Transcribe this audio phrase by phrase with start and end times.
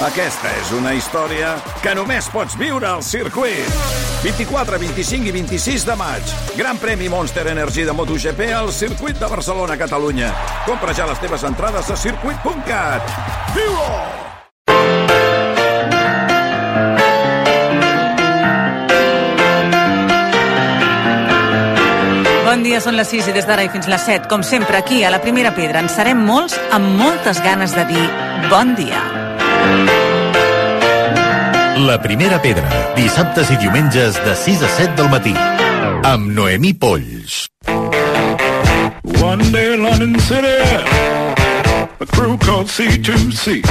[0.00, 1.50] Aquesta és una història
[1.84, 3.68] que només pots viure al circuit.
[4.22, 6.32] 24, 25 i 26 de maig.
[6.56, 10.32] Gran premi Monster Energy de MotoGP al circuit de Barcelona, Catalunya.
[10.64, 13.12] Compra ja les teves entrades a circuit.cat.
[13.52, 14.00] Viu-ho!
[22.48, 25.04] Bon dia, són les 6 i des d'ara i fins les 7, com sempre, aquí
[25.04, 28.10] a la Primera Pedra, en serem molts amb moltes ganes de dir
[28.48, 29.09] bon dia.
[31.86, 35.32] La primera pedra, dissabtes i diumenges de 6 a 7 del matí.
[36.04, 37.46] Amb Noemí Polls.
[39.20, 40.60] One day in London City,
[42.00, 43.62] a crew called C2C.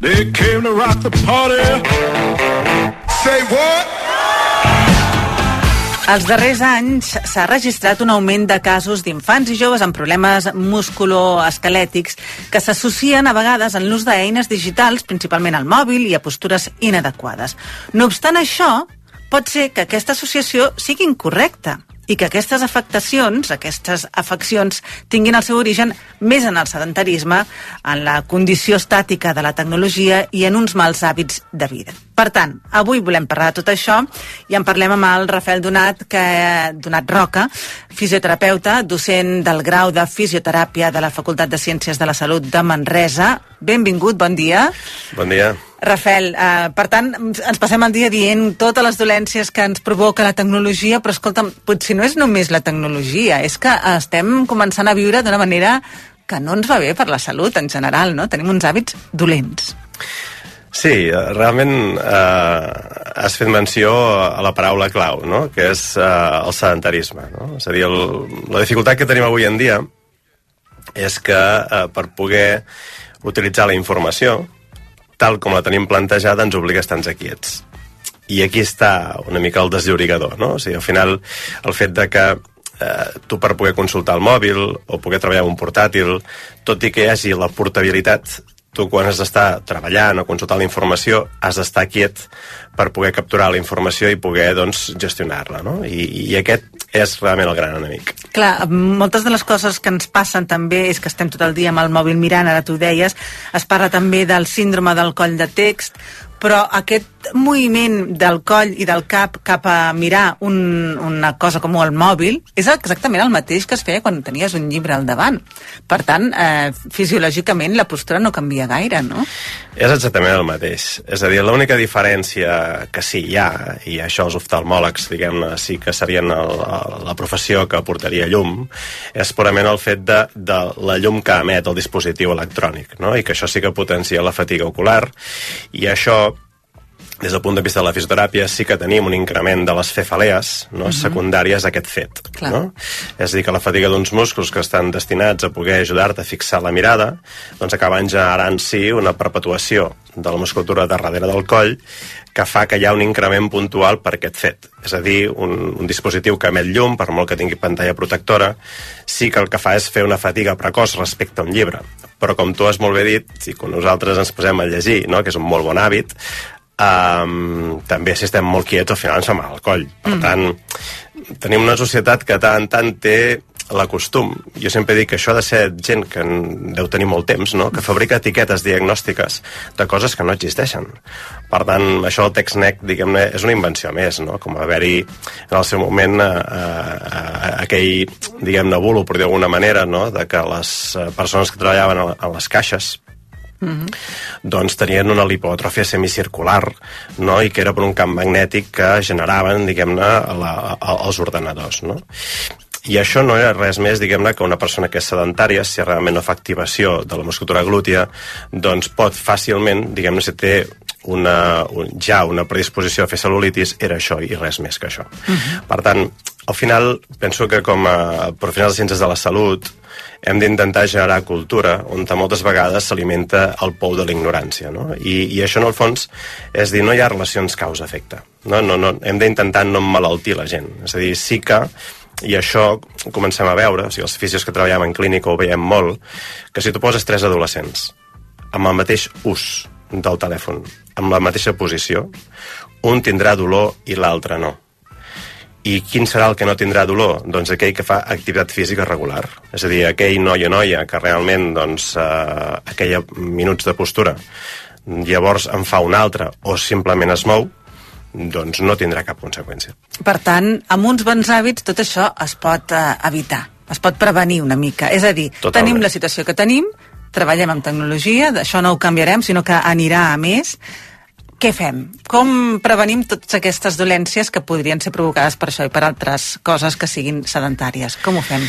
[0.00, 1.62] They came to rock the party.
[3.22, 3.97] Say what?
[6.08, 12.16] Els darrers anys s'ha registrat un augment de casos d'infants i joves amb problemes musculoesquelètics
[12.48, 17.58] que s'associen a vegades en l'ús d'eines digitals, principalment al mòbil i a postures inadequades.
[17.92, 18.86] No obstant això,
[19.28, 21.76] pot ser que aquesta associació sigui incorrecta
[22.08, 24.80] i que aquestes afectacions, aquestes afeccions,
[25.12, 25.92] tinguin el seu origen
[26.24, 27.44] més en el sedentarisme,
[27.84, 32.00] en la condició estàtica de la tecnologia i en uns mals hàbits de vida.
[32.18, 34.00] Per tant, avui volem parlar de tot això
[34.50, 36.22] i en parlem amb el Rafael Donat, que,
[36.74, 37.44] Donat Roca,
[37.94, 42.62] fisioterapeuta, docent del grau de fisioteràpia de la Facultat de Ciències de la Salut de
[42.66, 43.36] Manresa.
[43.60, 44.66] Benvingut, bon dia.
[45.14, 45.52] Bon dia.
[45.78, 50.26] Rafael, eh, per tant, ens passem el dia dient totes les dolències que ens provoca
[50.26, 54.98] la tecnologia, però escolta'm, potser no és només la tecnologia, és que estem començant a
[54.98, 55.78] viure d'una manera
[56.26, 58.26] que no ens va bé per la salut en general, no?
[58.26, 59.76] Tenim uns hàbits dolents.
[60.74, 62.72] Sí, realment eh,
[63.16, 65.46] has fet menció a la paraula clau, no?
[65.54, 66.08] que és eh,
[66.44, 67.24] el sedentarisme.
[67.34, 67.54] No?
[67.56, 67.96] És a dir, el,
[68.52, 69.80] la dificultat que tenim avui en dia
[70.94, 72.64] és que eh, per poder
[73.28, 74.42] utilitzar la informació,
[75.18, 77.62] tal com la tenim plantejada, ens obliga a estar quiets.
[78.28, 80.54] I aquí està una mica el desllorigador, no?
[80.56, 81.16] O sigui, al final,
[81.64, 82.24] el fet de que
[82.80, 86.18] eh, tu per poder consultar el mòbil o poder treballar un portàtil,
[86.64, 88.38] tot i que hi hagi la portabilitat,
[88.78, 92.28] tu quan has d'estar treballant o consultant la informació has d'estar quiet
[92.78, 95.64] per poder capturar la informació i poder doncs, gestionar-la.
[95.66, 95.80] No?
[95.82, 98.14] I, I aquest és realment el gran enemic.
[98.32, 101.72] Clar, moltes de les coses que ens passen també és que estem tot el dia
[101.72, 103.16] amb el mòbil mirant, ara tu deies,
[103.54, 105.98] es parla també del síndrome del coll de text,
[106.38, 111.76] però aquest moviment del coll i del cap cap a mirar un, una cosa com
[111.82, 115.40] el mòbil és exactament el mateix que es feia quan tenies un llibre al davant.
[115.88, 119.24] Per tant, eh, fisiològicament la postura no canvia gaire, no?
[119.78, 120.86] És exactament el mateix.
[121.06, 125.78] És a dir, l'única diferència que sí hi ha, i això els oftalmòlegs, diguem-ne, sí
[125.82, 128.64] que serien el, el, la professió que portaria llum,
[129.14, 133.14] és purament el fet de, de la llum que emet el dispositiu electrònic, no?
[133.16, 135.04] i que això sí que potencia la fatiga ocular,
[135.72, 136.18] i això
[137.20, 139.92] des del punt de vista de la fisioteràpia sí que tenim un increment de les
[139.92, 140.92] cefalees no, uh -huh.
[140.92, 142.20] secundàries a aquest fet.
[142.32, 142.52] Clar.
[142.52, 142.72] No?
[143.18, 146.24] És a dir, que la fatiga d'uns músculs que estan destinats a poder ajudar-te a
[146.24, 147.18] fixar la mirada
[147.58, 151.78] doncs acaben generant sí una perpetuació de la musculatura de darrere del coll
[152.38, 154.68] que fa que hi ha un increment puntual per aquest fet.
[154.84, 158.52] És a dir, un, un dispositiu que emet llum, per molt que tingui pantalla protectora,
[159.06, 161.82] sí que el que fa és fer una fatiga precoç respecte a un llibre.
[162.18, 165.22] Però com tu has molt bé dit, si quan nosaltres ens posem a llegir, no?
[165.22, 166.14] que és un molt bon hàbit,
[166.78, 169.86] um, també si estem molt quiets al final ens fa mal al coll.
[170.04, 170.24] Per mm.
[170.24, 173.18] tant, tenim una societat que tant tant té
[173.74, 174.32] la costum.
[174.56, 176.22] Jo sempre dic que això ha de ser gent que
[176.76, 177.68] deu tenir molt temps, no?
[177.74, 179.42] que fabrica etiquetes diagnòstiques
[179.76, 180.86] de coses que no existeixen.
[181.50, 184.38] Per tant, això del TextNet, diguem-ne, és una invenció més, no?
[184.40, 189.84] com haver-hi en el seu moment eh, eh, aquell, diguem-ne, bulo, per dir d'alguna manera,
[189.84, 190.08] no?
[190.14, 192.94] de que les eh, persones que treballaven a les caixes,
[193.60, 193.94] Mm -hmm.
[194.42, 196.62] doncs tenien una lipotròfia semicircular
[197.18, 197.42] no?
[197.42, 200.10] i que era per un camp magnètic que generaven, diguem-ne,
[201.04, 201.82] els ordenadors.
[201.82, 201.96] No?
[202.88, 206.14] I això no era res més, diguem-ne, que una persona que és sedentària, si realment
[206.14, 208.08] no fa activació de la musculatura glútia,
[208.52, 210.54] doncs pot fàcilment, diguem-ne, si té
[211.04, 215.04] una, un, ja una predisposició a fer cel·lulitis, era això i res més que això.
[215.04, 215.60] Uh -huh.
[215.68, 216.10] Per tant,
[216.46, 219.66] al final, penso que com a professionals de ciències de la salut,
[220.26, 224.72] hem d'intentar generar cultura on moltes vegades s'alimenta el pou de la ignorància.
[224.74, 224.90] No?
[224.96, 226.08] I, I això, en el fons,
[226.52, 228.20] és dir, no hi ha relacions causa-efecte.
[228.50, 228.62] No?
[228.62, 230.68] No, no, hem d'intentar no emmalaltir la gent.
[230.84, 231.62] És a dir, sí que
[232.26, 232.80] i això
[233.14, 236.00] comencem a veure, o sigui, els fisios que treballem en clínica ho veiem molt,
[236.52, 237.92] que si tu poses tres adolescents
[238.50, 240.62] amb el mateix ús del telèfon,
[240.98, 242.08] amb la mateixa posició,
[242.88, 244.54] un tindrà dolor i l'altre no.
[245.68, 247.24] I quin serà el que no tindrà dolor?
[247.26, 249.24] Doncs aquell que fa activitat física regular.
[249.52, 254.16] És a dir, aquell noi o noia que realment, doncs, eh, aquella minuts de postura
[254.88, 257.46] llavors en fa un altre o simplement es mou,
[258.12, 259.74] doncs no tindrà cap conseqüència.
[260.04, 264.40] Per tant, amb uns bons hàbits tot això es pot eh, evitar, es pot prevenir
[264.42, 264.90] una mica.
[264.94, 265.58] És a dir, Totalment.
[265.58, 266.68] tenim la situació que tenim,
[267.12, 270.56] treballem amb tecnologia, això no ho canviarem, sinó que anirà a més.
[271.38, 271.84] Què fem?
[272.10, 276.74] Com prevenim totes aquestes dolències que podrien ser provocades per això i per altres coses
[276.74, 277.94] que siguin sedentàries?
[278.02, 278.42] Com ho fem?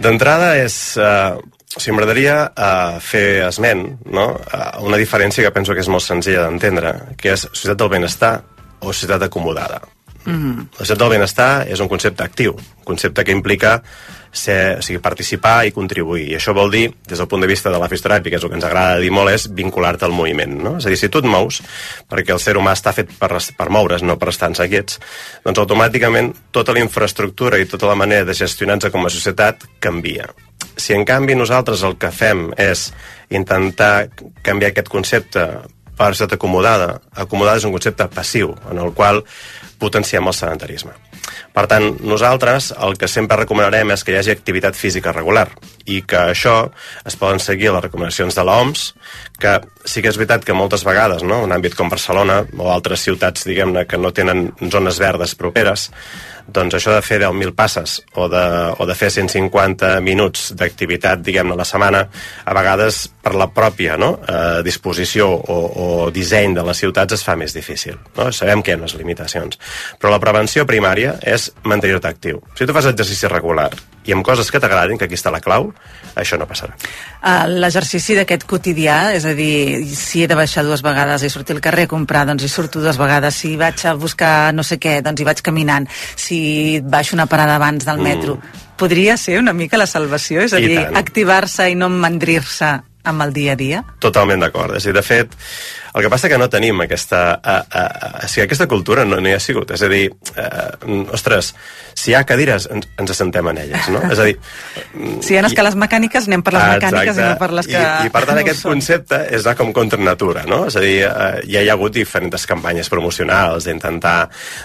[0.00, 0.96] D'entrada és...
[0.96, 1.36] Eh,
[1.74, 3.82] o sigui, m'agradaria eh, fer esment
[4.14, 4.28] no?
[4.56, 8.34] a una diferència que penso que és molt senzilla d'entendre, que és societat del benestar
[8.80, 9.82] o societat acomodada.
[10.24, 10.68] Mm -hmm.
[10.72, 13.82] La societat del benestar és un concepte actiu, un concepte que implica
[14.34, 16.26] ser, o sigui, participar i contribuir.
[16.28, 18.50] I això vol dir, des del punt de vista de la fisioteràpia, que és el
[18.50, 20.56] que ens agrada dir molt, és vincular-te al moviment.
[20.62, 20.76] No?
[20.78, 21.62] És a dir, si tu et mous,
[22.10, 24.98] perquè el ser humà està fet per, per moure's, no per estar en quiets,
[25.44, 30.26] doncs automàticament tota la infraestructura i tota la manera de gestionar-nos com a societat canvia.
[30.76, 32.92] Si en canvi nosaltres el que fem és
[33.30, 34.08] intentar
[34.42, 35.46] canviar aquest concepte
[35.96, 39.22] per societat acomodada, acomodada és un concepte passiu, en el qual
[39.78, 40.94] potenciem el sedentarisme.
[41.54, 45.48] Per tant, nosaltres el que sempre recomanarem és que hi hagi activitat física regular
[45.86, 46.56] i que això
[47.04, 48.92] es poden seguir les recomanacions de l'OMS,
[49.40, 53.04] que sí que és veritat que moltes vegades, no, un àmbit com Barcelona o altres
[53.04, 55.90] ciutats, diguem-ne, que no tenen zones verdes properes,
[56.46, 58.44] doncs això de fer 10.000 passes o de,
[58.78, 62.04] o de fer 150 minuts d'activitat, diguem-ne, a la setmana,
[62.44, 64.10] a vegades per la pròpia no?
[64.28, 67.98] eh, disposició o, o disseny de les ciutats es fa més difícil.
[68.18, 68.30] No?
[68.32, 69.60] Sabem que hi ha unes limitacions.
[70.00, 72.42] Però la prevenció primària és mantenir-te actiu.
[72.58, 73.70] Si tu fas exercici regular
[74.04, 75.72] i amb coses que t'agradin, que aquí està la clau,
[76.14, 76.76] això no passarà.
[77.18, 81.56] Uh, L'exercici d'aquest quotidià, és a dir, si he de baixar dues vegades i sortir
[81.56, 83.36] al carrer a comprar, doncs hi surto dues vegades.
[83.42, 85.88] Si vaig a buscar no sé què, doncs hi vaig caminant.
[86.16, 88.64] Si baixo una parada abans del metro, mm.
[88.80, 90.44] podria ser una mica la salvació?
[90.46, 92.74] És a I dir, activar-se i no mandrir-se
[93.04, 93.82] amb el dia a dia?
[94.00, 94.76] Totalment d'acord.
[94.78, 95.34] És a dir, de fet,
[95.94, 97.22] el que passa que no tenim aquesta...
[97.38, 99.70] Uh, uh, o sigui, aquesta cultura no n'hi ha sigut.
[99.76, 101.52] És a dir, uh, ostres,
[101.94, 104.00] si hi ha cadires, ens, ens assentem en elles, no?
[104.10, 104.34] És a dir...
[105.22, 107.78] Si hi ha escales mecàniques, anem per les mecàniques i no per les que...
[107.78, 108.74] I, i per tant no aquest són.
[108.74, 110.64] concepte és anar com contra natura, no?
[110.66, 114.16] És a dir, eh, ja hi ha hagut diferents campanyes promocionals d'intentar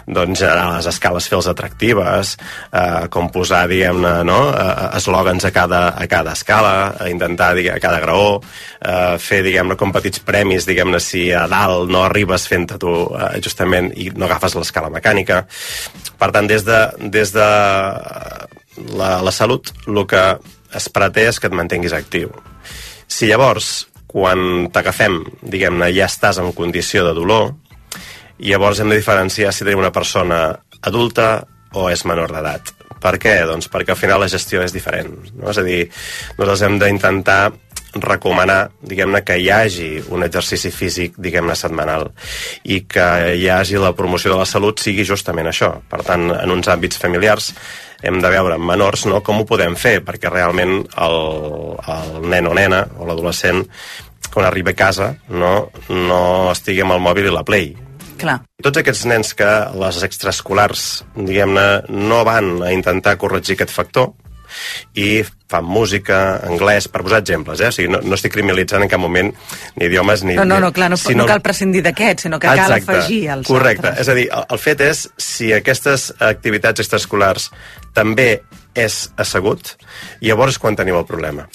[0.08, 2.34] doncs, generar les escales fer-les atractives,
[2.74, 4.40] eh, com posar, diguem-ne, no?
[4.50, 8.40] Eh, eslògans a cada, a cada escala, a intentar, diguem, a cada graó,
[8.82, 13.36] eh, fer, diguem-ne, com petits premis, diguem-ne, si a dalt no arribes fent-te tu eh,
[13.44, 15.44] justament i no agafes l'escala mecànica.
[16.20, 16.80] Per tant, des de,
[17.14, 17.50] des de
[18.96, 20.24] la, la salut, el que
[20.80, 22.34] es preté és que et mantinguis actiu.
[23.10, 27.54] Si llavors, quan t'agafem, diguem-ne, ja estàs en condició de dolor,
[28.40, 30.44] llavors hem de diferenciar si tenim una persona
[30.82, 31.32] adulta
[31.78, 32.74] o és menor d'edat.
[33.00, 33.36] Per què?
[33.48, 35.14] Doncs perquè al final la gestió és diferent.
[35.38, 35.50] No?
[35.52, 35.86] És a dir,
[36.38, 37.42] nosaltres hem d'intentar
[37.96, 42.10] recomanar, diguem-ne, que hi hagi un exercici físic, diguem-ne, setmanal
[42.64, 43.06] i que
[43.40, 45.74] hi hagi la promoció de la salut sigui justament això.
[45.90, 47.54] Per tant, en uns àmbits familiars
[48.06, 51.18] hem de veure amb menors no, com ho podem fer, perquè realment el,
[51.96, 53.66] el nen o nena o l'adolescent
[54.30, 56.22] quan arriba a casa no, no
[56.54, 57.74] estigui amb el mòbil i la play,
[58.20, 58.38] Clar.
[58.62, 59.50] tots aquests nens que
[59.82, 60.88] les extraescolars,
[61.18, 64.12] diguem-ne, no van a intentar corregir aquest factor
[64.96, 67.70] i fan música, anglès, per posar exemples, eh?
[67.72, 69.32] O sigui, no, no estic criminalitzant en cap moment
[69.76, 70.36] ni idiomes ni...
[70.38, 73.24] No, no, no, clar, no, sinó- no cal prescindir d'aquest, sinó que cal Exacte, afegir
[73.34, 74.06] els Correcte, altres.
[74.06, 77.50] és a dir, el, el fet és si aquestes activitats extraescolars
[77.98, 78.30] també
[78.78, 79.74] és assegut,
[80.22, 81.48] llavors quan tenim el problema.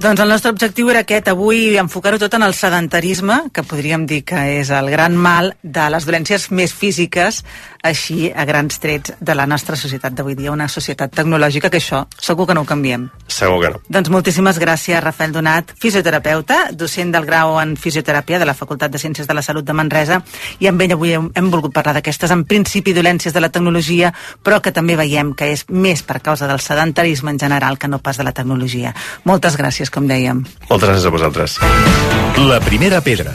[0.00, 4.22] Doncs el nostre objectiu era aquest, avui enfocar-ho tot en el sedentarisme, que podríem dir
[4.24, 7.42] que és el gran mal de les dolències més físiques,
[7.82, 12.04] així a grans trets de la nostra societat d'avui dia, una societat tecnològica que això
[12.20, 13.08] segur que no ho canviem.
[13.26, 13.80] Segur que no.
[13.88, 19.00] Doncs moltíssimes gràcies, Rafael Donat, fisioterapeuta, docent del grau en fisioteràpia de la Facultat de
[19.00, 20.20] Ciències de la Salut de Manresa,
[20.60, 24.12] i amb ell avui hem, hem volgut parlar d'aquestes, en principi, dolències de la tecnologia,
[24.44, 27.98] però que també veiem que és més per causa del sedentarisme en general que no
[27.98, 28.94] pas de la tecnologia.
[29.24, 30.44] Moltes gràcies, com dèiem.
[30.68, 31.58] Moltes gràcies a vosaltres.
[32.38, 33.34] La primera pedra.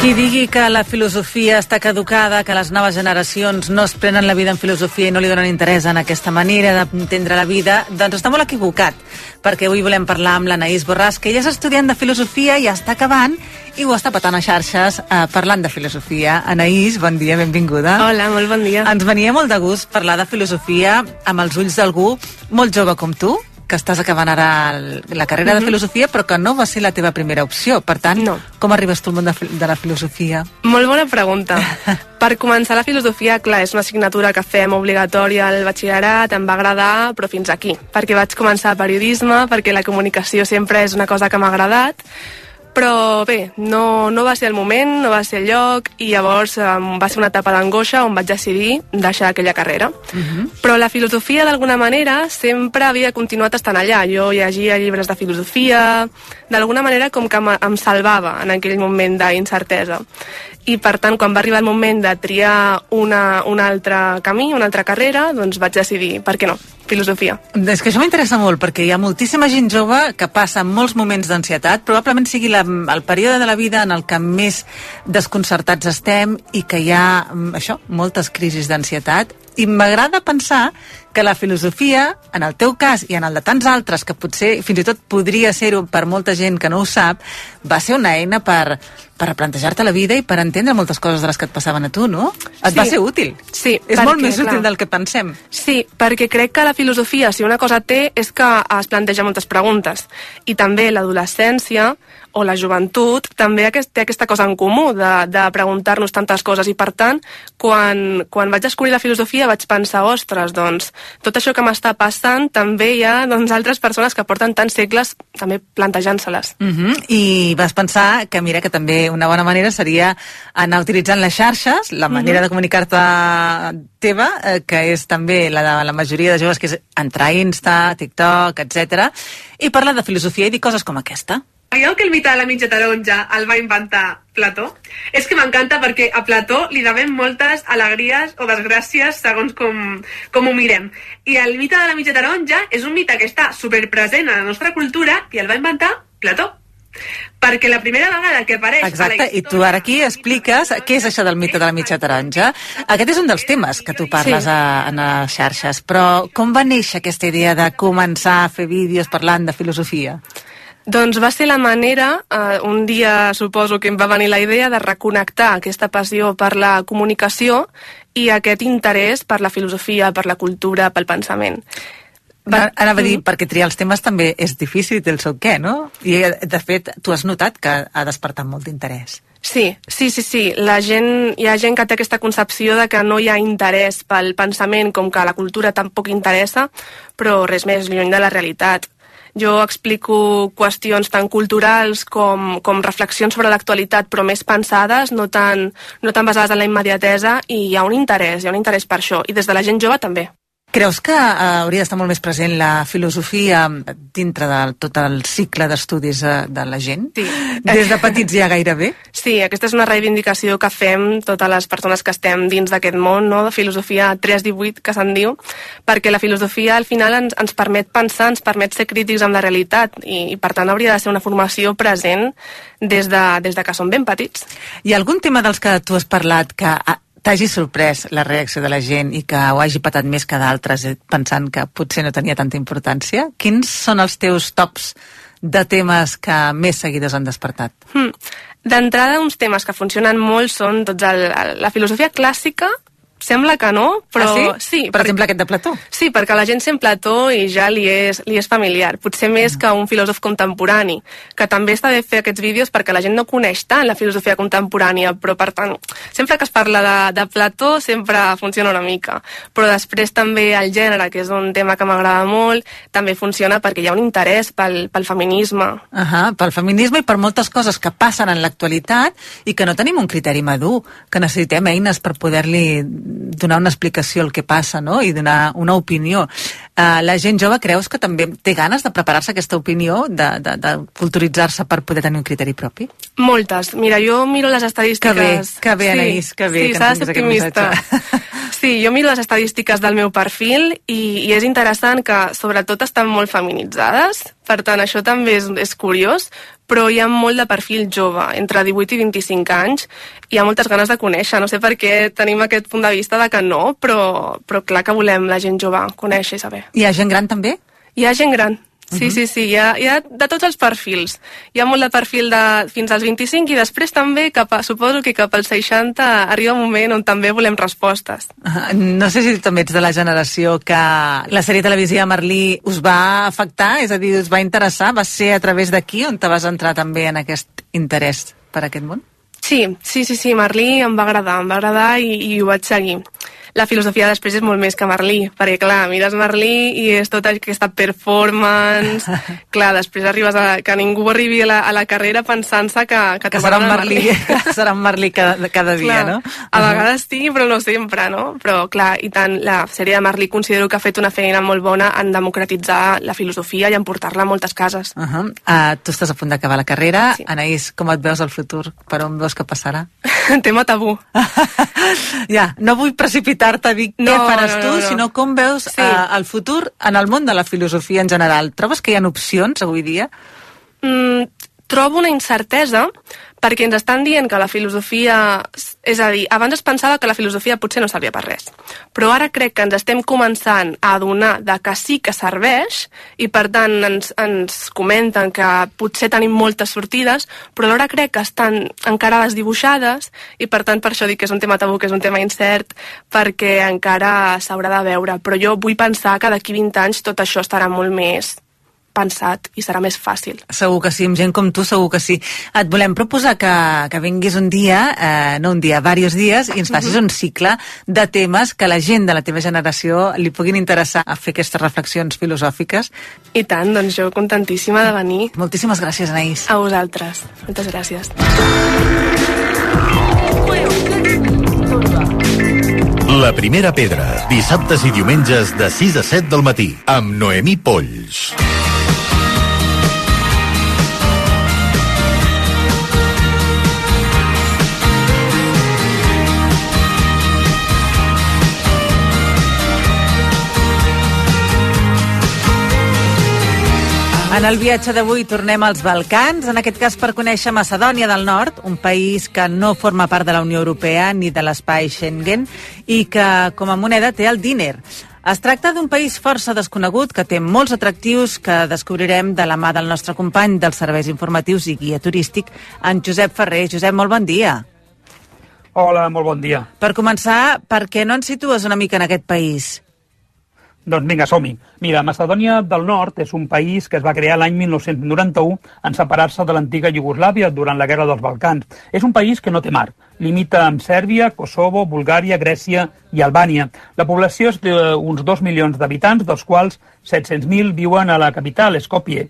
[0.00, 4.32] Qui digui que la filosofia està caducada, que les noves generacions no es prenen la
[4.32, 8.16] vida en filosofia i no li donen interès en aquesta manera d'entendre la vida, doncs
[8.16, 8.96] està molt equivocat,
[9.44, 12.96] perquè avui volem parlar amb l'Anaïs Borràs, que ella és estudiant de filosofia i està
[12.96, 13.36] acabant
[13.76, 16.40] i ho està patant a xarxes eh, parlant de filosofia.
[16.48, 17.98] Anaïs, bon dia, benvinguda.
[18.08, 18.88] Hola, molt bon dia.
[18.88, 22.14] Ens venia molt de gust parlar de filosofia amb els ulls d'algú
[22.56, 23.36] molt jove com tu,
[23.70, 24.48] que estàs acabant ara
[25.14, 27.80] la carrera de filosofia, però que no va ser la teva primera opció.
[27.80, 28.36] Per tant, No.
[28.58, 30.42] com arribes tu al món de, de la filosofia?
[30.66, 31.60] Molt bona pregunta.
[32.20, 36.58] per començar la filosofia, clar, és una assignatura que fem obligatòria al batxillerat, em va
[36.58, 37.78] agradar, però fins aquí.
[37.94, 42.02] Perquè vaig començar periodisme, perquè la comunicació sempre és una cosa que m'ha agradat,
[42.74, 46.56] però bé, no, no va ser el moment, no va ser el lloc, i llavors
[46.62, 49.90] um, va ser una etapa d'angoixa on vaig decidir deixar aquella carrera.
[50.62, 54.04] Però la filosofia, d'alguna manera, sempre havia continuat estant allà.
[54.10, 56.08] Jo llegia llibres de filosofia,
[56.50, 60.00] d'alguna manera com que em salvava en aquell moment d'incertesa.
[60.70, 64.68] I per tant, quan va arribar el moment de triar una, un altre camí, una
[64.68, 66.58] altra carrera, doncs vaig decidir, per què no,
[66.90, 67.38] filosofia.
[67.54, 71.30] És que això m'interessa molt, perquè hi ha moltíssima gent jove que passa molts moments
[71.30, 74.64] d'ansietat, probablement sigui la, el període de la vida en el que més
[75.06, 80.72] desconcertats estem i que hi ha, mm, això, moltes crisis d'ansietat, i m'agrada pensar
[81.12, 84.60] que la filosofia, en el teu cas i en el de tants altres, que potser
[84.62, 87.18] fins i tot podria ser-ho per molta gent que no ho sap,
[87.66, 88.78] va ser una eina per,
[89.18, 91.90] per plantejar-te la vida i per entendre moltes coses de les que et passaven a
[91.90, 92.32] tu, no?
[92.62, 92.78] Et Sí.
[92.78, 93.34] va ser útil.
[93.50, 94.62] Sí, És molt perquè, més útil clar.
[94.62, 95.34] del que pensem.
[95.50, 98.46] Sí, perquè crec que la filosofia, si una cosa té, és que
[98.78, 100.06] es planteja moltes preguntes.
[100.46, 101.96] I també l'adolescència
[102.32, 106.68] o la joventut també aquest, té aquesta cosa en comú de, de preguntar-nos tantes coses
[106.70, 107.20] i per tant,
[107.60, 110.90] quan, quan vaig descobrir la filosofia vaig pensar, ostres, doncs
[111.24, 115.14] tot això que m'està passant també hi ha doncs, altres persones que porten tants segles
[115.38, 116.54] també plantejant-se-les.
[116.60, 116.94] Uh -huh.
[117.08, 120.16] I vas pensar que, mira, que també una bona manera seria
[120.54, 122.96] anar utilitzant les xarxes, la manera de comunicar-te
[123.98, 127.32] teva, eh, que és també la de la majoria de joves, que és entrar a
[127.32, 129.10] Insta, TikTok, etc
[129.60, 131.40] i parlar de filosofia i dir coses com aquesta.
[131.72, 134.64] Veieu que el mite de la mitja taronja el va inventar Plató?
[135.14, 140.00] És que m'encanta perquè a Plató li devem moltes alegries o desgràcies segons com,
[140.34, 140.88] com ho mirem.
[141.30, 144.48] I el mite de la mitja taronja és un mite que està superpresent a la
[144.48, 146.48] nostra cultura i el va inventar Plató.
[147.38, 148.82] Perquè la primera vegada que apareix...
[148.82, 151.72] a Exacte, i tu història- ara aquí expliques què és això del mite de la
[151.72, 152.50] mitja taronja.
[152.88, 154.50] Aquest és un dels temes que tu parles Sí.
[154.50, 159.06] a, en les xarxes, però com va néixer aquesta idea de començar a fer vídeos
[159.06, 160.18] parlant de filosofia?
[160.86, 164.70] Doncs va ser la manera, eh, un dia suposo que em va venir la idea
[164.70, 167.68] de reconnectar aquesta passió per la comunicació
[168.14, 171.62] i aquest interès per la filosofia, per la cultura, pel pensament.
[172.50, 175.36] Va, anava a dir, perquè triar els temes també és difícil i té el seu
[175.38, 175.90] què, no?
[176.02, 179.20] I, eh, de fet, tu has notat que ha despertat molt d'interès.
[179.42, 180.42] Sí, sí, sí, sí.
[180.56, 184.02] La gent, hi ha gent que té aquesta concepció de que no hi ha interès
[184.04, 186.68] pel pensament, com que la cultura tampoc interessa,
[187.16, 188.88] però res més lluny de la realitat.
[189.40, 190.16] Jo explico
[190.58, 195.70] qüestions tan culturals com, com reflexions sobre l'actualitat, però més pensades, no tan,
[196.02, 198.86] no tan basades en la immediatesa, i hi ha un interès, hi ha un interès
[198.90, 200.28] per això, i des de la gent jove també.
[200.70, 203.64] Creus que eh, hauria d'estar molt més present la filosofia
[204.14, 207.08] dintre de tot el cicle d'estudis eh, de la gent?
[207.18, 207.24] Sí.
[207.66, 208.92] Des de petits ja gairebé?
[209.10, 213.26] Sí, aquesta és una reivindicació que fem totes les persones que estem dins d'aquest món,
[213.32, 213.42] no?
[213.44, 215.34] de filosofia 318, que se'n diu,
[215.84, 219.42] perquè la filosofia al final ens, ens permet pensar, ens permet ser crítics amb la
[219.42, 222.30] realitat i, i per tant hauria de ser una formació present
[222.80, 224.46] des de, des de que som ben petits.
[224.86, 226.78] Hi ha algun tema dels que tu has parlat que
[227.22, 230.84] t'hagi sorprès la reacció de la gent i que ho hagi patat més que d'altres
[230.88, 233.28] eh, pensant que potser no tenia tanta importància?
[233.38, 234.94] Quins són els teus tops
[235.40, 237.72] de temes que més seguidors han despertat?
[237.94, 238.12] Hmm.
[238.64, 242.68] D'entrada, uns temes que funcionen molt són tots el, el, la filosofia clàssica,
[243.20, 244.44] sembla que no, però ah, sí?
[244.58, 245.74] sí per perquè- exemple, aquest de Plató.
[245.90, 248.96] Sí, perquè la gent sent Plató i ja li és, li és familiar.
[248.98, 251.00] Potser més que un filòsof contemporani,
[251.36, 254.36] que també està bé fer aquests vídeos perquè la gent no coneix tant la filosofia
[254.36, 255.76] contemporània, però per tant,
[256.12, 259.20] sempre que es parla de, de Plató sempre funciona una mica.
[259.54, 263.84] Però després també el gènere, que és un tema que m'agrada molt, també funciona perquè
[263.84, 265.68] hi ha un interès pel, pel feminisme.
[265.92, 269.76] Uh -huh, pel feminisme i per moltes coses que passen en l'actualitat i que no
[269.76, 274.80] tenim un criteri madur, que necessitem eines per poder-li donar una explicació al que passa
[274.80, 275.00] no?
[275.02, 276.26] i donar una opinió.
[276.76, 280.56] Uh, la gent jove creus que també té ganes de preparar-se aquesta opinió, de, de,
[280.60, 282.88] de culturitzar-se per poder tenir un criteri propi?
[283.18, 283.74] Moltes.
[283.74, 285.14] Mira, jo miro les estadístiques...
[285.14, 287.70] Que bé, que bé, Anaïs, que bé sí, s'ha de ser optimista.
[288.60, 293.08] Sí, jo miro les estadístiques del meu perfil i, i és interessant que sobretot estan
[293.08, 296.28] molt feminitzades, per tant això també és, és curiós,
[296.70, 299.88] però hi ha molt de perfil jove, entre 18 i 25 anys,
[300.30, 301.42] i hi ha moltes ganes de conèixer.
[301.42, 304.84] No sé per què tenim aquest punt de vista de que no, però, però clar
[304.86, 306.64] que volem la gent jove conèixer i saber.
[306.78, 307.56] Hi ha gent gran també?
[307.98, 308.54] Hi ha gent gran,
[308.90, 311.18] Sí, sí, sí, hi ha, hi ha de tots els perfils.
[311.54, 312.42] Hi ha molt de perfil de
[312.72, 316.64] fins als 25 i després també, cap a, suposo que cap als 60, arriba un
[316.64, 318.28] moment on també volem respostes.
[318.42, 322.80] Ah, No sé si també ets de la generació que la sèrie televisiva Merlí us
[322.82, 326.28] va afectar, és a dir, us va interessar, va ser a través d'aquí on te
[326.28, 329.06] vas entrar també en aquest interès per aquest món?
[329.40, 332.66] Sí, sí, sí, sí, Merlí em va agradar, em va agradar i, i ho vaig
[332.66, 333.00] seguir.
[333.54, 337.32] La filosofia després és molt més que Merlí, perquè clar, mires Merlí i és tota
[337.34, 339.10] aquesta performance,
[339.54, 340.60] clar, després arribes a...
[340.64, 344.04] que ningú arribi a la, a la carrera pensant-se que, que, Que serà un Merlí,
[344.46, 346.46] que serà un Merlí cada, cada dia, Clar, no?
[346.50, 348.36] A vegades sí, però no sempre, no?
[348.42, 351.64] Però, clar, i tant, la sèrie de Merlí considero que ha fet una feina molt
[351.64, 354.94] bona en democratitzar la filosofia i en portar-la a moltes cases.
[354.96, 355.26] Uh -huh.
[355.30, 357.14] uh, tu estàs a punt d'acabar la carrera.
[357.16, 357.24] Sí.
[357.26, 358.72] Anaïs, com et veus al futur?
[358.88, 359.86] Per on veus que passarà?
[360.42, 360.98] Tema tabú.
[362.28, 364.88] ja, no vull precipitar-te a dir No, què faràs no, tu, no, no.
[364.88, 365.80] sinó com veus Sí.
[365.80, 368.52] uh, el futur en el món de la filosofia en general.
[368.54, 370.10] Trobes que hi ha opcions avui dia?
[370.82, 371.24] Mm,
[371.70, 372.88] trobo una incertesa
[373.40, 375.40] perquè ens estan dient que la filosofia...
[375.80, 378.50] És a dir, abans es pensava que la filosofia potser no servia per res,
[378.92, 382.82] però ara crec que ens estem començant a adonar de que sí que serveix
[383.16, 385.48] i per tant ens, ens comenten que
[385.80, 387.24] potser tenim moltes sortides,
[387.56, 391.32] però alhora crec que estan encara desdibuixades i per tant per això dic que és
[391.32, 392.76] un tema tabú, que és un tema incert,
[393.08, 395.16] perquè encara s'haurà de veure.
[395.24, 398.36] Però jo vull pensar que d'aquí 20 anys tot això estarà molt més
[399.00, 400.38] pensat i serà més fàcil.
[400.52, 402.20] Segur que sí, amb gent com tu segur que sí.
[402.56, 403.52] Et volem proposar que,
[403.90, 407.56] que vinguis un dia, eh, no un dia, diversos dies, i ens facis un cicle
[407.86, 411.60] de temes que la gent de la teva generació li puguin interessar a fer aquestes
[411.62, 412.92] reflexions filosòfiques.
[413.34, 416.46] I tant, doncs jo contentíssima de venir Moltíssimes gràcies, Anaïs.
[416.50, 417.24] a vosaltres.
[417.46, 418.10] Moltes gràcies.
[423.20, 428.30] La primera pedra, dissabtes i diumenges de 6 a 7 del matí, amb Noemí Polls.
[444.30, 448.60] En el viatge d'avui tornem als Balcans, en aquest cas per conèixer Macedònia del Nord,
[448.62, 452.44] un país que no forma part de la Unió Europea ni de l'espai Schengen
[452.86, 453.26] i que
[453.58, 454.76] com a moneda té el dinar.
[455.26, 459.74] Es tracta d'un país força desconegut que té molts atractius que descobrirem de la mà
[459.74, 462.54] del nostre company dels serveis informatius i guia turístic,
[462.86, 463.66] en Josep Ferrer.
[463.74, 464.60] Josep, molt bon dia.
[465.74, 466.64] Hola, molt bon dia.
[466.78, 469.80] Per començar, per què no ens situes una mica en aquest país?
[470.90, 471.52] Doncs vinga, som-hi.
[471.84, 476.42] Mira, Macedònia del Nord és un país que es va crear l'any 1991 en separar-se
[476.44, 478.66] de l'antiga Iugoslàvia durant la Guerra dels Balcans.
[478.90, 479.92] És un país que no té mar.
[480.18, 483.68] Limita amb Sèrbia, Kosovo, Bulgària, Grècia i Albània.
[483.96, 489.28] La població és d'uns 2 milions d'habitants, dels quals 700.000 viuen a la capital, Skopje.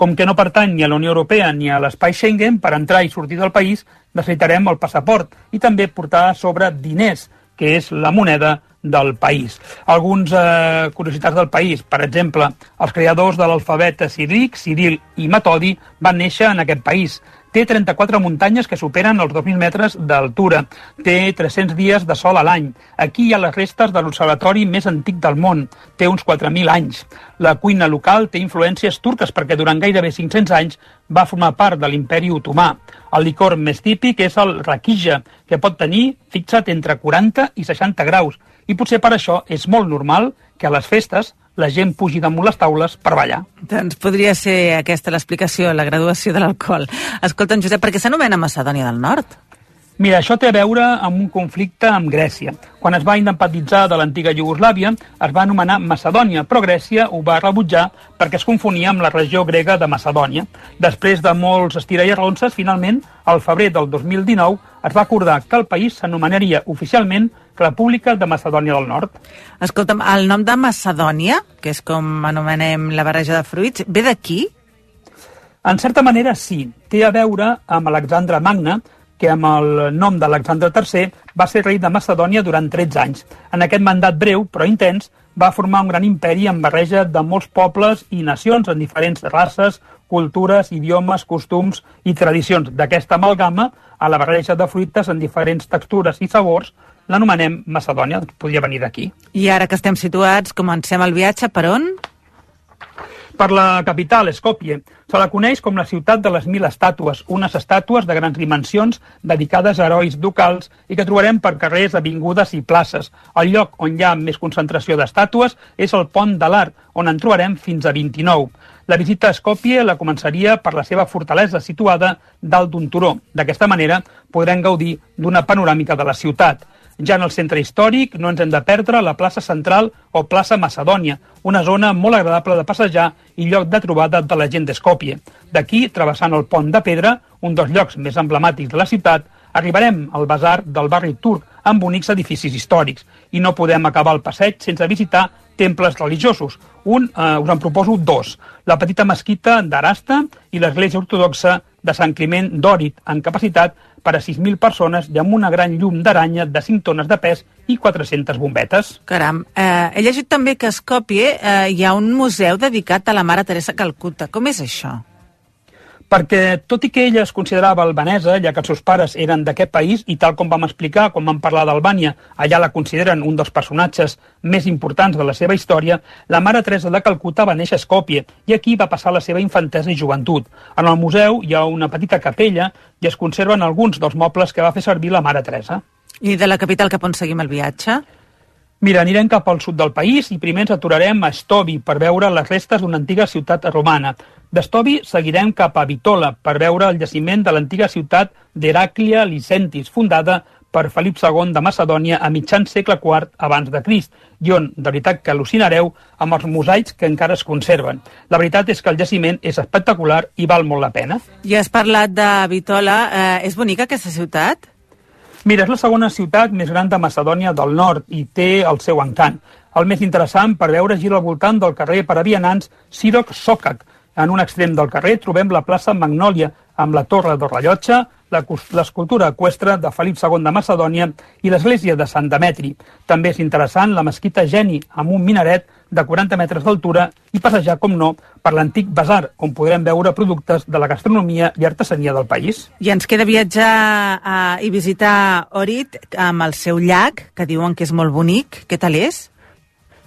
[0.00, 3.04] Com que no pertany ni a la Unió Europea ni a l'espai Schengen, per entrar
[3.04, 3.84] i sortir del país
[4.16, 9.60] necessitarem el passaport i també portar a sobre diners, que és la moneda del país.
[9.86, 12.50] Alguns eh, curiositats del país, per exemple,
[12.82, 17.20] els creadors de l'alfabet ciríl·lic, Ciril i Metodi, van néixer en aquest país.
[17.52, 20.62] Té 34 muntanyes que superen els 2.000 metres d'altura.
[21.04, 22.70] Té 300 dies de sol a l'any.
[22.96, 25.66] Aquí hi ha les restes de l'observatori més antic del món.
[26.00, 27.02] Té uns 4.000 anys.
[27.44, 30.80] La cuina local té influències turques perquè durant gairebé 500 anys
[31.12, 32.70] va formar part de l'imperi otomà.
[33.12, 38.08] El licor més típic és el raquija, que pot tenir, fixa't, entre 40 i 60
[38.08, 38.40] graus.
[38.64, 42.46] I potser per això és molt normal que a les festes la gent pugi damunt
[42.46, 43.42] les taules per ballar.
[43.68, 46.88] Doncs podria ser aquesta l'explicació, la graduació de l'alcohol.
[47.22, 49.36] Escolta, Josep, per què s'anomena Macedònia del Nord?
[50.02, 52.50] Mira, això té a veure amb un conflicte amb Grècia.
[52.82, 57.36] Quan es va independitzar de l'antiga Iugoslàvia, es va anomenar Macedònia, però Grècia ho va
[57.38, 57.84] rebutjar
[58.18, 60.42] perquè es confonia amb la regió grega de Macedònia.
[60.82, 62.98] Després de molts estira i arronses, finalment,
[63.30, 67.28] al febrer del 2019, es va acordar que el país s'anomenaria oficialment
[67.60, 69.20] República de Macedònia del Nord.
[69.62, 74.40] Escolta'm, el nom de Macedònia, que és com anomenem la barreja de fruits, ve d'aquí?
[75.62, 76.64] En certa manera, sí.
[76.90, 78.80] Té a veure amb Alexandre Magne,
[79.22, 83.26] que amb el nom d'Alexandre III va ser rei de Macedònia durant 13 anys.
[83.54, 87.46] En aquest mandat breu, però intens, va formar un gran imperi amb barreja de molts
[87.46, 89.78] pobles i nacions en diferents races,
[90.10, 92.74] cultures, idiomes, costums i tradicions.
[92.74, 96.74] D'aquesta amalgama, a la barreja de fruites en diferents textures i sabors,
[97.08, 99.12] l'anomenem Macedònia, podria venir d'aquí.
[99.38, 101.92] I ara que estem situats, comencem el viatge per on?
[103.42, 104.76] Per la capital, Skopje,
[105.10, 109.00] se la coneix com la ciutat de les mil estàtues, unes estàtues de grans dimensions
[109.26, 113.10] dedicades a herois ducals i que trobarem per carrers, avingudes i places.
[113.34, 117.18] El lloc on hi ha més concentració d'estàtues és el Pont de l'Art, on en
[117.18, 118.46] trobarem fins a 29.
[118.86, 123.16] La visita a Skopje la començaria per la seva fortalesa situada dalt d'un turó.
[123.34, 126.62] D'aquesta manera podrem gaudir d'una panoràmica de la ciutat.
[126.98, 130.58] Ja en el centre històric no ens hem de perdre la plaça central o plaça
[130.60, 135.18] Macedònia, una zona molt agradable de passejar i lloc de trobada de la gent d'Escòpia.
[135.52, 140.04] D'aquí, travessant el pont de pedra, un dels llocs més emblemàtics de la ciutat, arribarem
[140.12, 144.60] al basar del barri turc amb bonics edificis històrics i no podem acabar el passeig
[144.60, 146.58] sense visitar temples religiosos.
[146.84, 148.38] Un, eh, us en proposo dos.
[148.64, 154.20] La petita mesquita d'Arasta i l'església ortodoxa de Sant Climent d'Òrit, en capacitat per a
[154.22, 158.38] 6.000 persones i amb una gran llum d'aranya de 5 tones de pes i 400
[158.38, 158.96] bombetes.
[159.06, 163.16] Caram, eh, he llegit també que a Skopje eh, hi ha un museu dedicat a
[163.16, 164.28] la Mare Teresa Calcuta.
[164.28, 164.98] Com és això?
[166.12, 169.70] Perquè tot i que ella es considerava albanesa, ja que els seus pares eren d'aquest
[169.72, 173.50] país, i tal com vam explicar quan vam parlar d'Albània, allà la consideren un dels
[173.50, 177.82] personatges més importants de la seva història, la mare Teresa de Calcuta va néixer a
[177.82, 180.50] Skopje i aquí va passar la seva infantesa i joventut.
[180.76, 182.68] En el museu hi ha una petita capella
[183.00, 185.80] i es conserven alguns dels mobles que va fer servir la mare Teresa.
[186.20, 188.02] I de la capital cap on seguim el viatge?
[188.82, 192.32] Mira, anirem cap al sud del país i primer ens aturarem a Stovi per veure
[192.34, 194.10] les restes d'una antiga ciutat romana.
[194.50, 200.40] D'Estovi seguirem cap a Vitola per veure el jaciment de l'antiga ciutat d'Heraclia Licentis, fundada
[200.74, 204.10] per Felip II de Macedònia a mitjan segle IV abans de Crist,
[204.42, 208.02] i on, de veritat que al·lucinareu, amb els mosaics que encara es conserven.
[208.34, 211.22] La veritat és que el jaciment és espectacular i val molt la pena.
[211.46, 212.98] Ja has parlat de Vitola.
[213.12, 214.72] Eh, és bonica aquesta ciutat?
[215.44, 219.00] Mira, és la segona ciutat més gran de Macedònia del Nord i té el seu
[219.02, 219.40] encant.
[219.74, 223.82] El més interessant per veure gira al voltant del carrer per a vianants Sirok Sokak,
[224.14, 227.98] en un extrem del carrer trobem la plaça Magnòlia, amb la torre del rellotge,
[228.30, 231.08] l'escultura equestre de Felip II de Macedònia
[231.42, 232.74] i l'església de Sant Demetri.
[233.06, 237.76] També és interessant la mesquita Geni, amb un minaret de 40 metres d'altura i passejar,
[237.78, 242.26] com no, per l'antic basar, on podrem veure productes de la gastronomia i artesania del
[242.26, 242.64] país.
[242.80, 243.72] I ens queda viatjar
[244.18, 248.64] a, i visitar Orit amb el seu llac, que diuen que és molt bonic.
[248.66, 249.28] Què tal és?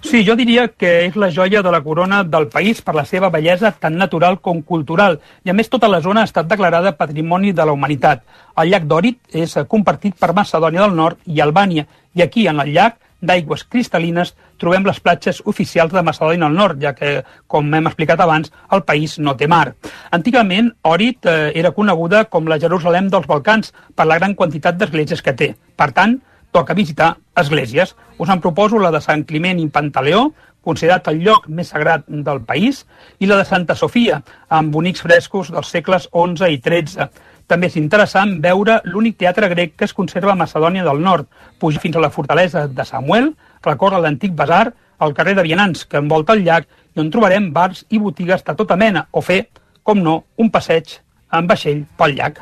[0.06, 3.30] Sí, jo diria que és la joia de la corona del país per la seva
[3.32, 5.18] bellesa tant natural com cultural.
[5.42, 8.22] I a més tota la zona ha estat declarada Patrimoni de la Humanitat.
[8.60, 11.86] El llac d'Òrit és compartit per Macedònia del Nord i Albània.
[12.14, 16.80] I aquí, en el llac, d'aigües cristal·lines, trobem les platges oficials de Macedònia del Nord,
[16.82, 19.74] ja que, com hem explicat abans, el país no té mar.
[20.12, 25.22] Antigament, Òrit eh, era coneguda com la Jerusalem dels Balcans per la gran quantitat d'esglésies
[25.22, 25.54] que té.
[25.76, 26.18] Per tant,
[26.52, 27.94] toca visitar esglésies.
[28.18, 30.30] Us en proposo la de Sant Climent i Pantaleó,
[30.66, 32.84] considerat el lloc més sagrat del país,
[33.22, 37.06] i la de Santa Sofia, amb bonics frescos dels segles XI i XIII.
[37.46, 41.28] També és interessant veure l'únic teatre grec que es conserva a Macedònia del Nord,
[41.58, 46.00] pujar fins a la fortalesa de Samuel, recórrer l'antic basar, al carrer de Vianants, que
[46.00, 49.44] envolta el llac, i on trobarem bars i botigues de tota mena, o fer,
[49.82, 50.98] com no, un passeig
[51.32, 52.40] en vaixell pel llac.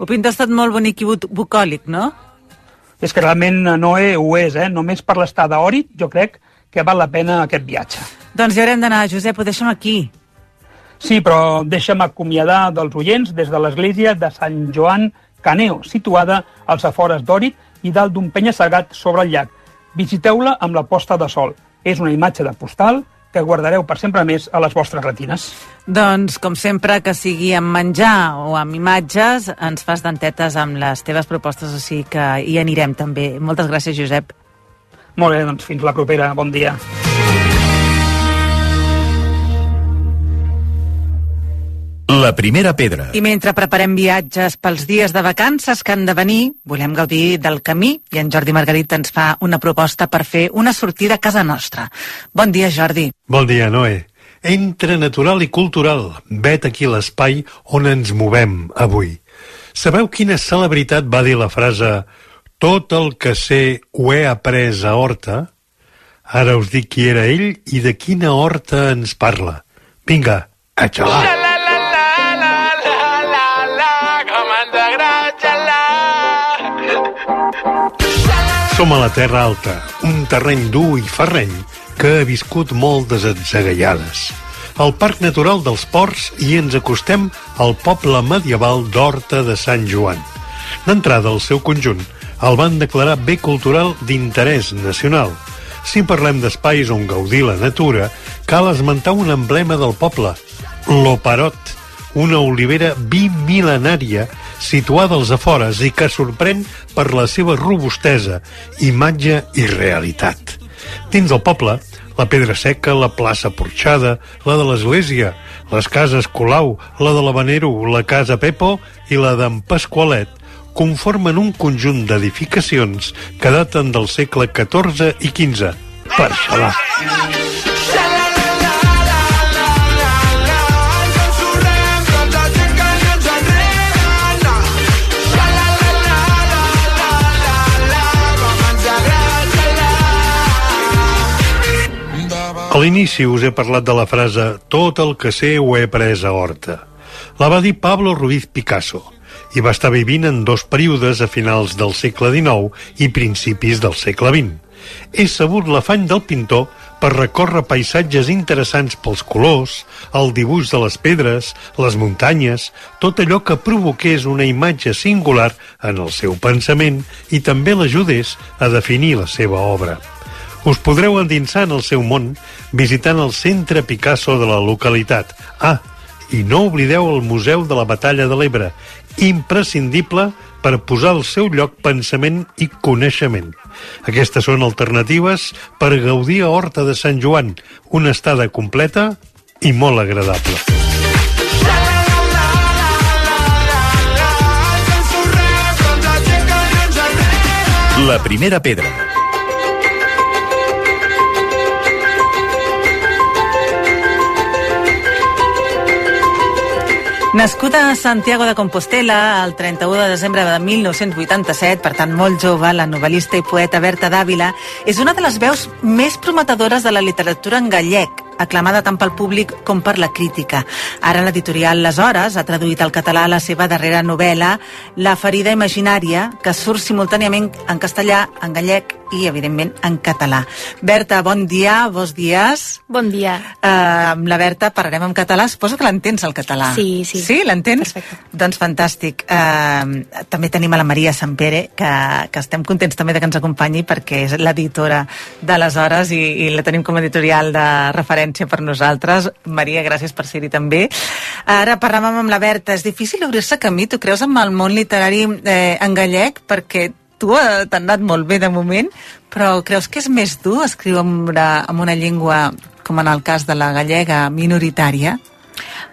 [0.00, 2.08] Ho pintes tot molt bonic i bucòlic, no?
[3.00, 4.68] és que realment no ho és, eh?
[4.68, 6.38] només per l'estar d'Òrit jo crec
[6.70, 8.02] que val la pena aquest viatge.
[8.36, 10.10] Doncs ja haurem d'anar, Josep, ho deixem aquí.
[11.00, 15.08] Sí, però deixa'm acomiadar dels oients des de l'església de Sant Joan
[15.40, 19.48] Caneo, situada als afores d'Òrit i dalt d'un penya-segat sobre el llac.
[19.96, 21.56] Visiteu-la amb la posta de sol.
[21.82, 23.00] És una imatge de postal
[23.32, 25.46] que guardareu per sempre més a les vostres retines.
[25.86, 31.04] Doncs, com sempre, que sigui amb menjar o amb imatges, ens fas dentetes amb les
[31.06, 33.32] teves propostes, o sigui que hi anirem també.
[33.40, 34.34] Moltes gràcies, Josep.
[35.16, 36.34] Molt bé, doncs fins la propera.
[36.34, 36.76] Bon dia.
[42.10, 43.12] La primera pedra.
[43.14, 47.60] I mentre preparem viatges pels dies de vacances que han de venir, volem gaudir del
[47.62, 51.44] camí i en Jordi Margarit ens fa una proposta per fer una sortida a casa
[51.46, 51.86] nostra.
[52.34, 53.12] Bon dia, Jordi.
[53.30, 54.08] Bon dia, Noé.
[54.42, 57.44] Entre natural i cultural, vet aquí l'espai
[57.78, 59.12] on ens movem avui.
[59.70, 61.92] Sabeu quina celebritat va dir la frase
[62.58, 65.44] tot el que sé ho he après a Horta?
[66.26, 69.60] Ara us dic qui era ell i de quina horta ens parla.
[70.06, 71.39] Vinga, a xalar!
[78.80, 79.74] Som a la Terra Alta,
[80.08, 81.50] un terreny dur i ferreny
[82.00, 84.22] que ha viscut moltes atzagaiades.
[84.80, 87.26] Al Parc Natural dels Ports i ens acostem
[87.60, 90.16] al poble medieval d'Horta de Sant Joan.
[90.86, 92.00] D'entrada, al seu conjunt,
[92.40, 95.36] el van declarar bé cultural d'interès nacional.
[95.84, 98.08] Si parlem d'espais on gaudir la natura,
[98.48, 100.32] cal esmentar un emblema del poble,
[100.88, 101.76] l'Operot,
[102.16, 104.24] una olivera bimil·lenària
[104.60, 108.40] situada als afores i que sorprèn per la seva robustesa,
[108.84, 110.58] imatge i realitat.
[111.10, 111.78] Dins del poble,
[112.18, 115.32] la Pedra Seca, la plaça Porxada, la de l'església,
[115.72, 118.76] les cases Colau, la de l'Habanero, la casa Pepo
[119.08, 120.36] i la d'en Pasqualet
[120.76, 125.74] conformen un conjunt d'edificacions que daten del segle XIV i XV.
[126.16, 126.74] Per xalar.
[142.80, 146.30] L'inici us he parlat de la frase «Tot el que sé ho he pres a
[146.32, 146.78] Horta».
[147.36, 149.02] La va dir Pablo Ruiz Picasso
[149.52, 153.92] i va estar vivint en dos períodes a finals del segle XIX i principis del
[154.00, 154.54] segle XX.
[155.12, 156.70] És sabut l'afany del pintor
[157.02, 159.74] per recórrer paisatges interessants pels colors,
[160.16, 162.70] el dibuix de les pedres, les muntanyes,
[163.02, 165.50] tot allò que provoqués una imatge singular
[165.82, 169.98] en el seu pensament i també l'ajudés a definir la seva obra.
[170.64, 172.34] Us podreu endinsar en el seu món
[172.76, 175.32] visitant el centre Picasso de la localitat.
[175.58, 175.78] Ah,
[176.30, 178.70] i no oblideu el Museu de la Batalla de l'Ebre,
[179.18, 180.30] imprescindible
[180.62, 183.54] per posar al seu lloc pensament i coneixement.
[184.04, 187.56] Aquestes són alternatives per gaudir a Horta de Sant Joan,
[187.88, 189.14] una estada completa
[189.64, 190.60] i molt agradable.
[198.00, 199.09] La primera pedra.
[207.32, 212.72] Nascuda a Santiago de Compostela el 31 de desembre de 1987, per tant molt jove,
[212.74, 214.48] la novel·lista i poeta Berta Dàvila
[214.82, 218.10] és una de les veus més prometedores de la literatura en gallec,
[218.42, 220.64] aclamada tant pel públic com per la crítica.
[221.06, 224.56] Ara l'editorial Les Hores ha traduït al català la seva darrera novel·la,
[224.96, 230.44] La ferida imaginària, que surt simultàniament en castellà, en gallec i, evidentment, en català.
[230.82, 232.80] Berta, bon dia, bons dies.
[232.88, 233.36] Bon dia.
[233.58, 235.48] Uh, amb la Berta parlarem en català.
[235.50, 236.70] Suposo que l'entens, el català.
[236.76, 237.22] Sí, sí.
[237.24, 237.94] Sí, l'entens?
[237.94, 238.36] Perfecte.
[238.44, 239.24] Doncs fantàstic.
[239.26, 241.90] Uh, també tenim a la Maria Sampere, que,
[242.30, 245.02] que estem contents també de que ens acompanyi perquè és l'editora
[245.40, 249.30] de les hores i, i la tenim com a editorial de referència per nosaltres.
[249.46, 250.86] Maria, gràcies per ser-hi també.
[251.50, 252.76] Ara parlàvem amb la Berta.
[252.76, 256.42] És difícil obrir-se camí, tu creus, amb el món literari eh, en gallec?
[256.46, 256.88] Perquè
[257.20, 258.88] tu t'ha anat molt bé de moment,
[259.30, 262.50] però creus que és més dur escriure en una llengua,
[262.86, 265.18] com en el cas de la gallega, minoritària?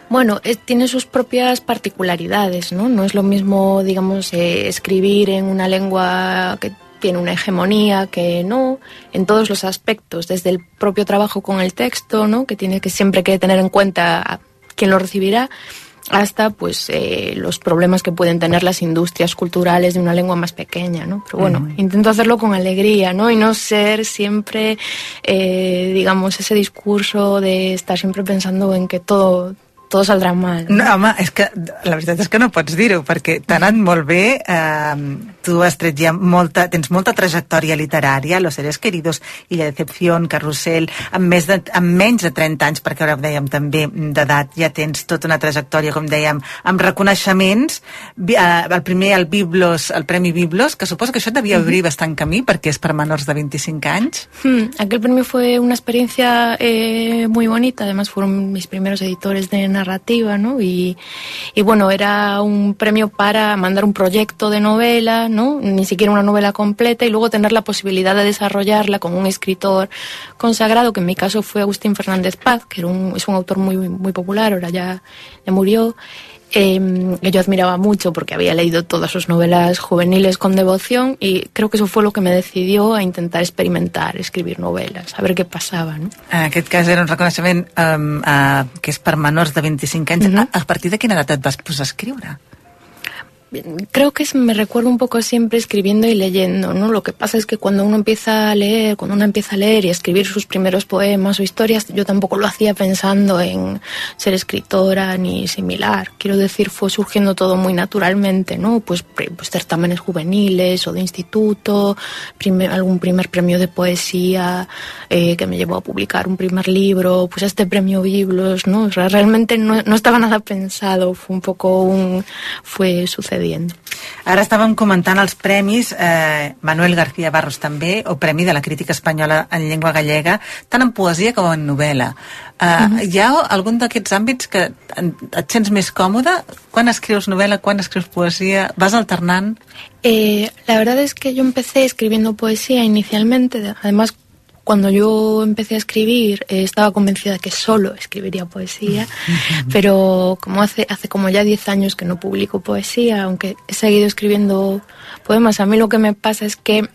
[0.10, 2.88] Bueno, tiene sus propias particularidades, ¿no?
[2.88, 8.44] No es lo mismo, digamos, eh, escribir en una lengua que tiene una hegemonía que
[8.44, 8.80] no,
[9.12, 12.46] en todos los aspectos, desde el propio trabajo con el texto, ¿no?
[12.46, 14.40] Que tiene que siempre que tener en cuenta a
[14.86, 15.50] lo recibirá,
[16.10, 20.54] hasta pues eh, los problemas que pueden tener las industrias culturales de una lengua más
[20.54, 21.24] pequeña, ¿no?
[21.26, 23.30] Pero bueno, intento hacerlo con alegría, ¿no?
[23.30, 24.78] Y no ser siempre,
[25.24, 29.56] eh, digamos, ese discurso de estar siempre pensando en que todo,
[29.90, 30.66] todo saldrà mal.
[30.70, 34.08] No, home, és que la veritat és que no pots dir-ho, perquè t'ha anat molt
[34.08, 34.96] bé, eh,
[35.48, 40.90] tu has tret ja molta, tens molta trajectòria literària, Los seres queridos, Illa Decepción, Carrusel,
[41.12, 44.70] amb, més de, amb menys de 30 anys, perquè ara ho dèiem també d'edat, ja
[44.76, 47.82] tens tota una trajectòria, com dèiem, amb reconeixements,
[48.28, 51.84] eh, el primer, el Biblos, el Premi Biblos, que suposo que això et devia obrir
[51.86, 54.28] bastant camí, perquè és per menors de 25 anys.
[54.44, 59.68] Hmm, aquel premio fue una experiencia eh, muy bonita, además fueron mis primeros editores de
[59.78, 60.60] narrativa, ¿no?
[60.62, 60.98] Y,
[61.54, 65.60] y bueno, era un premio para mandar un proyecto de novela, ¿no?
[65.62, 69.90] Ni siquiera una novela completa y luego tener la posibilidad de desarrollarla con un escritor
[70.38, 73.58] consagrado, que en mi caso fue Agustín Fernández Paz, que era un, es un autor
[73.58, 75.02] muy, muy popular, ahora ya,
[75.46, 75.96] ya murió.
[76.52, 81.50] Eh, que yo admiraba mucho porque había leído todas sus novelas juveniles con devoción y
[81.54, 85.36] creo que eso fue lo que me decidió a intentar experimentar, escribir novelas, a ver
[85.36, 85.98] qué pasaba.
[85.98, 86.10] ¿no?
[86.32, 90.30] En aquest cas era un reconeixement um, uh, que és per menors de 25 anys.
[90.30, 90.40] Mhm.
[90.40, 92.38] a, a partir de quina edat et vas posar a escriure?
[93.92, 96.92] Creo que me recuerdo un poco siempre escribiendo y leyendo, ¿no?
[96.92, 99.86] Lo que pasa es que cuando uno empieza a leer, cuando uno empieza a leer
[99.86, 103.80] y a escribir sus primeros poemas o historias, yo tampoco lo hacía pensando en
[104.18, 106.12] ser escritora ni similar.
[106.18, 108.82] Quiero decir, fue surgiendo todo muy naturalmente, ¿no?
[108.82, 111.96] Pues, pues certámenes juveniles o de instituto,
[112.70, 114.68] algún primer premio de poesía
[115.10, 118.84] eh, que me llevó a publicar un primer libro, pues este premio Biblos, ¿no?
[118.84, 122.26] O sea, realmente no, no estaba nada pensado, fue un poco un...
[122.62, 123.08] fue
[123.38, 123.76] sucediendo.
[124.28, 128.92] Ara estàvem comentant els premis eh, Manuel García Barros també, o Premi de la Crítica
[128.94, 132.14] Espanyola en llengua gallega, tant en poesia com en novel·la.
[132.60, 132.98] Eh, uh Mhm.
[132.98, 133.14] -huh.
[133.14, 134.72] Hi ha algun d'aquests àmbits que
[135.38, 136.32] et sents més còmode?
[136.72, 138.72] Quan escrius novel·la, quan escrius poesia?
[138.76, 139.58] Vas alternant?
[140.04, 144.14] Eh, la verdad es que yo empecé escribiendo poesía inicialmente, de- además
[144.68, 149.08] cuando yo empecé a escribir eh, estaba convencida de que solo escribiría poesía,
[149.72, 154.06] pero como hace, hace como ya 10 años que no publico poesía, aunque he seguido
[154.06, 154.82] escribiendo
[155.24, 156.90] poemas, a mí lo que me pasa es que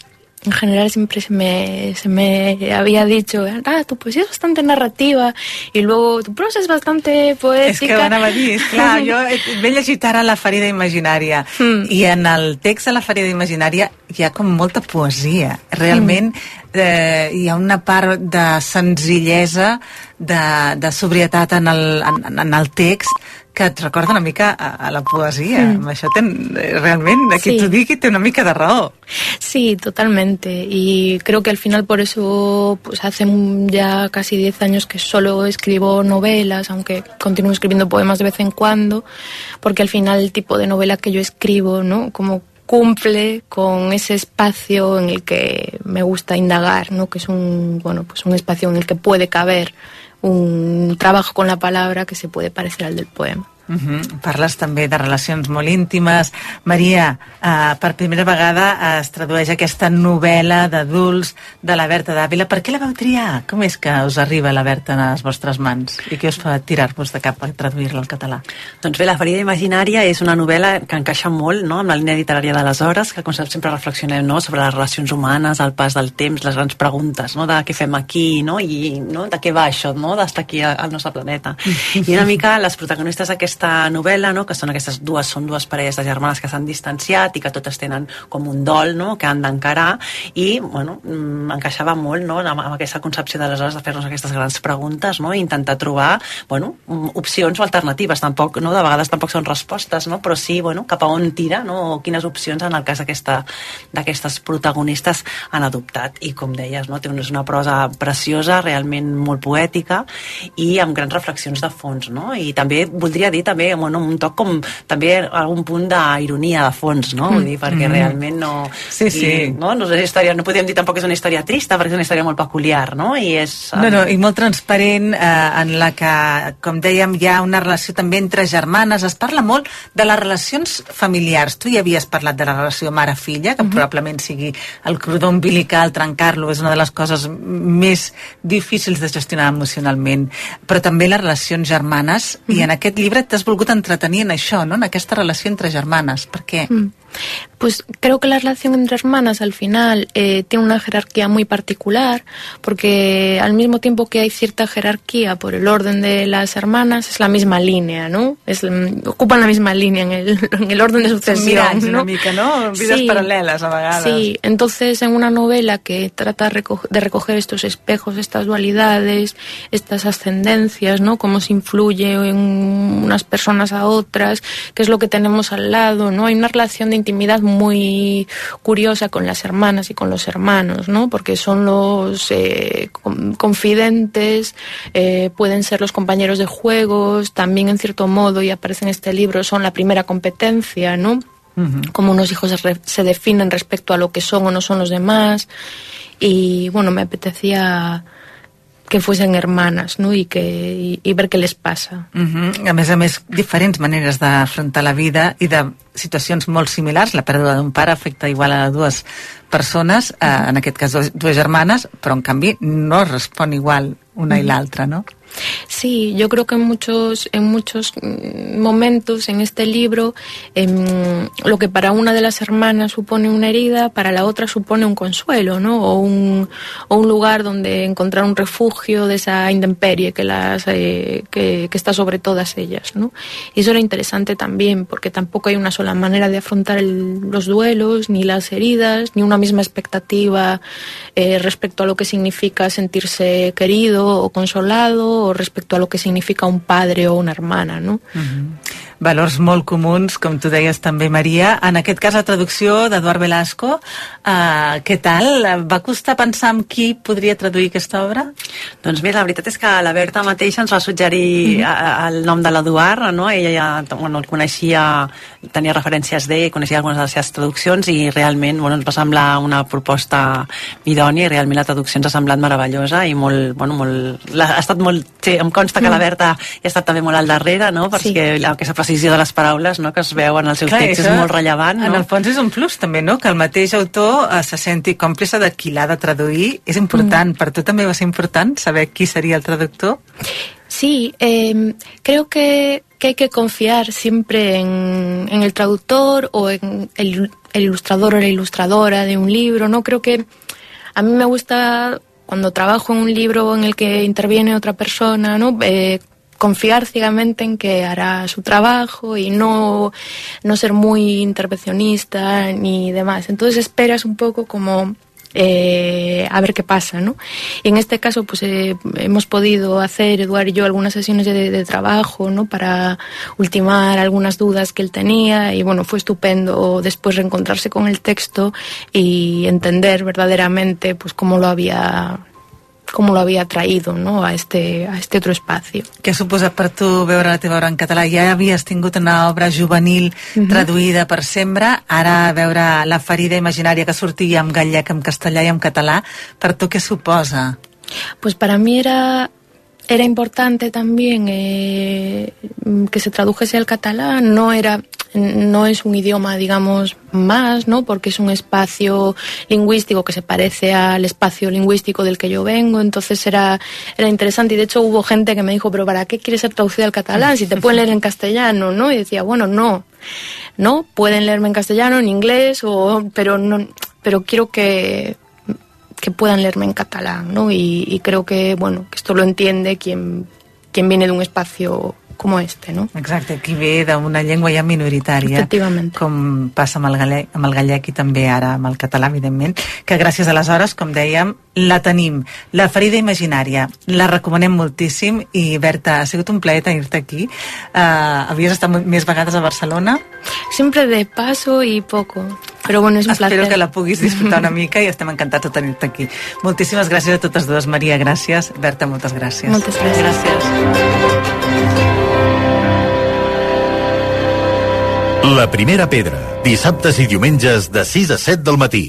[0.44, 5.34] en general siempre se me, se me había dicho, ah, tu poesía es bastante narrativa
[5.72, 7.70] y luego tu prosa es bastante poética.
[7.72, 11.86] És que anava a dir, és clar, jo he llegit ara La ferida imaginària Mm.
[11.90, 15.58] i en el text de La ferida imaginària hi ha com molta poesia.
[15.70, 16.32] Realment
[16.74, 19.78] eh, hi ha una part de senzillesa,
[20.18, 20.42] de,
[20.76, 23.10] de sobrietat en el, en, en el text
[23.54, 25.60] que et recorda una mica a, a la poesia.
[25.76, 25.88] Mm.
[25.92, 27.58] Això ten, eh, realment, aquí Sí.
[27.60, 28.92] t'ho digui, té una mica de raó.
[29.38, 30.66] Sí, totalmente.
[30.68, 33.26] Y creo que al final por eso, pues hace
[33.66, 38.50] ya casi 10 años que solo escribo novelas, aunque continúo escribiendo poemas de vez en
[38.52, 39.04] cuando,
[39.60, 42.10] porque al final el tipo de novela que yo escribo, ¿no?
[42.10, 47.06] Como cumple con ese espacio en el que me gusta indagar, ¿no?
[47.10, 49.74] Que es un, bueno, pues un espacio en el que puede caber
[50.22, 53.48] un trabajo con la palabra que se puede parecer al del poema.
[53.72, 54.20] Uh -huh.
[54.20, 56.32] Parles també de relacions molt íntimes.
[56.64, 62.46] Maria, uh, per primera vegada es tradueix aquesta novel·la d'adults de la Berta d'Àvila.
[62.48, 63.44] Per què la vau triar?
[63.48, 65.98] Com és que us arriba la Berta a les vostres mans?
[66.10, 68.42] I què us fa tirar-vos de cap a traduir-la al català?
[68.82, 72.14] Doncs bé, La ferida imaginària és una novel·la que encaixa molt no, amb la línia
[72.14, 76.44] literària d'aleshores, que com sempre reflexionem no, sobre les relacions humanes, el pas del temps,
[76.44, 79.94] les grans preguntes no, de què fem aquí no, i no, de què va això
[79.94, 81.56] no, d'estar aquí al nostre planeta.
[82.06, 83.61] I una mica les protagonistes d'aquesta
[83.92, 87.42] novel·la, no, que són aquestes dues, són dues parelles de germanes que s'han distanciat i
[87.42, 89.98] que totes tenen com un dol no, que han d'encarar.
[90.34, 94.60] I bueno, mm, encaixava molt no, amb, amb aquesta concepció d'aleshores de fer-nos aquestes grans
[94.64, 98.20] preguntes no, i intentar trobar bueno, mm, opcions o alternatives.
[98.22, 101.62] Tampoc, no, de vegades tampoc són respostes no, però sí bueno, cap a on tira
[101.64, 106.18] no, o quines opcions en el cas d'aquestes protagonistes han adoptat.
[106.22, 110.02] I com deies, no, té una prosa preciosa, realment molt poètica
[110.60, 112.32] i amb grans reflexions de fons no?
[112.34, 117.14] i també voldria dir també bueno, un toc com també algun punt d'ironia de fons
[117.18, 117.30] no?
[117.36, 117.92] Vull dir, perquè Mm.
[117.92, 118.52] realment no
[118.90, 119.26] Sí, sí.
[119.26, 121.78] i, no, no, és una història, no podem dir tampoc que és una història trista
[121.78, 123.16] perquè és una història molt peculiar no?
[123.16, 126.12] i és No, no, i molt transparent, eh, en la que,
[126.60, 129.02] com dèiem, hi ha una relació també entre germanes.
[129.02, 131.56] Es parla molt de les relacions familiars.
[131.58, 134.52] Tu ja havies parlat de la relació mare-filla, que probablement sigui
[134.84, 140.28] el cordó umbilical, trencar-lo, és una de les coses més difícils de gestionar emocionalment.
[140.66, 144.76] Però també les relacions germanes, i en aquest llibre t'has volgut entretenir en això, no?
[144.76, 146.26] en aquesta relació entre germanes.
[146.28, 146.66] Per què?
[146.68, 146.90] Mm.
[147.58, 152.24] Pues creo que la relación entre hermanas al final eh, tiene una jerarquía muy particular,
[152.60, 157.20] porque al mismo tiempo que hay cierta jerarquía por el orden de las hermanas, es
[157.20, 158.36] la misma línea, ¿no?
[158.46, 161.46] Es, mm, ocupan la misma línea en el, en el orden de sucesión.
[161.46, 162.04] miralls ¿no?
[162.04, 162.72] mica, no?
[162.72, 164.04] Vides paral·leles, a vegades.
[164.04, 169.36] Sí, entonces en una novela que trata de recoger estos espejos, estas dualidades,
[169.70, 171.16] estas ascendencias, ¿no?
[171.16, 174.42] Cómo se influye en unas personas a otras,
[174.74, 176.26] qué es lo que tenemos al lado, ¿no?
[176.26, 178.26] Hay una relación de intimidad muy
[178.62, 181.08] curiosa con las hermanas y con los hermanos, ¿no?
[181.10, 184.54] Porque son los eh, con- confidentes,
[184.94, 189.12] eh, pueden ser los compañeros de juegos, también en cierto modo, y aparece en este
[189.12, 191.20] libro, son la primera competencia, ¿no?
[191.92, 194.78] cómo unos hijos se, re- se definen respecto a lo que son o no son
[194.78, 195.48] los demás.
[196.18, 198.04] Y bueno, me apetecía
[198.92, 200.12] que fuesen hermanas, ¿no?
[200.12, 202.08] Y, que, y, y ver qué les pasa.
[202.14, 202.68] Uh -huh.
[202.68, 207.14] A més a més, diferents maneres d'afrontar la vida i de situacions molt similars.
[207.14, 209.06] La pèrdua d'un pare afecta igual a dues
[209.48, 214.38] persones, eh, en aquest cas dues, dues germanes, però en canvi no respon igual una
[214.38, 215.06] i l'altra, no?
[215.68, 220.14] Sí, yo creo que en muchos, en muchos mm, momentos en este libro
[220.54, 224.84] em, lo que para una de las hermanas supone una herida, para la otra supone
[224.86, 225.82] un consuelo, ¿no?
[225.84, 226.48] O un,
[226.88, 231.92] o un lugar donde encontrar un refugio de esa intemperie que, las, eh, que, está
[231.92, 233.12] sobre todas ellas, ¿no?
[233.54, 237.46] Y eso era interesante también, porque tampoco hay una sola manera de afrontar el- los
[237.46, 240.60] duelos, ni las heridas, ni una misma expectativa
[241.16, 246.46] eh, respecto a lo que significa sentirse querido o consolado, respecto a lo que significa
[246.46, 248.00] un padre o una hermana, ¿no?
[249.02, 251.56] Valors molt comuns, com tu deies també, Maria.
[251.66, 255.46] En aquest cas, la traducció d'Eduard Velasco, uh, què tal?
[255.68, 258.28] Va costar pensar en qui podria traduir aquesta obra?
[258.84, 262.06] Doncs bé, la veritat és que la Berta mateixa ens va suggerir mm -hmm.
[262.08, 263.28] el nom de l'Eduard, no?
[263.30, 265.08] Ella ja bueno, el coneixia,
[265.52, 269.38] tenia referències d'ell, coneixia algunes de les seves traduccions i realment bueno, ens va semblar
[269.38, 270.46] una proposta
[270.84, 274.60] idònia i realment la traducció ens ha semblat meravellosa i molt, bueno, molt, la, ha
[274.60, 276.00] estat molt, sí, em consta que la mm.
[276.00, 277.88] Berta hi ha estat també molt al darrere, no?
[277.90, 278.44] perquè sí.
[278.44, 279.92] aquesta precisió de les paraules no?
[279.92, 281.80] que es veu en els seus Clar, textos és molt rellevant.
[281.80, 281.88] No?
[281.88, 283.16] En el fons és un plus també, no?
[283.18, 286.50] que el mateix autor eh, se senti còmplice de qui l'ha de traduir.
[286.68, 287.38] És important, mm.
[287.40, 289.98] per tu també va ser important saber qui seria el traductor?
[290.68, 296.90] Sí, eh, creo que, que hay que confiar siempre en, en el traductor o en
[296.96, 299.82] el, el ilustrador o la ilustradora de un libro, ¿no?
[299.82, 300.24] Creo que
[300.94, 305.38] a mí me gusta cuando trabajo en un libro en el que interviene otra persona,
[305.38, 305.58] ¿no?
[305.62, 305.98] Eh,
[306.42, 309.92] confiar ciegamente en que hará su trabajo y no,
[310.42, 313.28] no ser muy intervencionista ni demás.
[313.28, 314.96] Entonces esperas un poco como
[315.34, 317.14] eh, a ver qué pasa, ¿no?
[317.62, 321.52] Y en este caso, pues eh, hemos podido hacer, Eduardo y yo, algunas sesiones de,
[321.52, 322.46] de, trabajo, ¿no?
[322.46, 322.98] Para
[323.36, 328.52] ultimar algunas dudas que él tenía y bueno, fue estupendo después reencontrarse con el texto
[328.90, 332.18] y entender verdaderamente, pues cómo lo había
[332.92, 334.22] com lo havia traído no?
[334.22, 335.82] a, este, a este otro espacio.
[336.04, 338.04] Què ha suposat per tu veure la teva obra en català?
[338.12, 340.44] Ja havies tingut una obra juvenil uh mhm.
[340.44, 340.48] -huh.
[340.48, 345.48] traduïda per sempre, ara veure La ferida imaginària que sortia en gallec, en castellà i
[345.48, 346.02] en català,
[346.38, 347.58] per tu què suposa?
[348.20, 349.30] Pues para mí era
[349.88, 352.32] era importante también eh,
[352.90, 354.80] que se tradujese al catalán, no era
[355.14, 357.84] no es un idioma, digamos, más, ¿no?
[357.84, 359.14] Porque es un espacio
[359.48, 363.60] lingüístico que se parece al espacio lingüístico del que yo vengo, entonces era,
[363.96, 364.54] era interesante.
[364.54, 366.92] Y de hecho hubo gente que me dijo, pero ¿para qué quieres ser traducida al
[366.92, 368.90] catalán si te pueden leer en castellano, no?
[368.90, 369.84] Y decía, bueno, no,
[370.56, 373.68] no, pueden leerme en castellano, en inglés, o, pero no,
[374.02, 375.16] pero quiero que
[376.02, 377.52] que puedan leerme en catalán, ¿no?
[377.52, 380.26] Y, y creo que, bueno, que esto lo entiende quien,
[380.72, 382.88] quien viene de un espacio com este, no?
[382.94, 385.90] Exacte, qui ve d'una llengua ja minoritària, Efectivament.
[385.96, 389.56] com passa amb el, gallec, amb el gallec i també ara amb el català, evidentment,
[389.84, 392.22] que gràcies a les hores, com dèiem, la tenim.
[392.52, 397.26] La ferida imaginària, la recomanem moltíssim i Berta, ha sigut un plaer tenir-te aquí.
[397.74, 399.98] Uh, havies estat més vegades a Barcelona?
[400.54, 402.26] Sempre de paso i poco.
[402.66, 403.48] Però bueno, és un Espero placer.
[403.50, 406.08] que la puguis disfrutar una mica i estem encantats de tenir-te aquí.
[406.44, 407.66] Moltíssimes gràcies a totes dues.
[407.66, 408.52] Maria, gràcies.
[408.60, 409.50] Berta, moltes gràcies.
[409.50, 410.22] Moltes gràcies.
[410.22, 411.52] gràcies.
[415.36, 418.84] La primera pedra, dissabtes i diumenges de 6 a 7 del matí.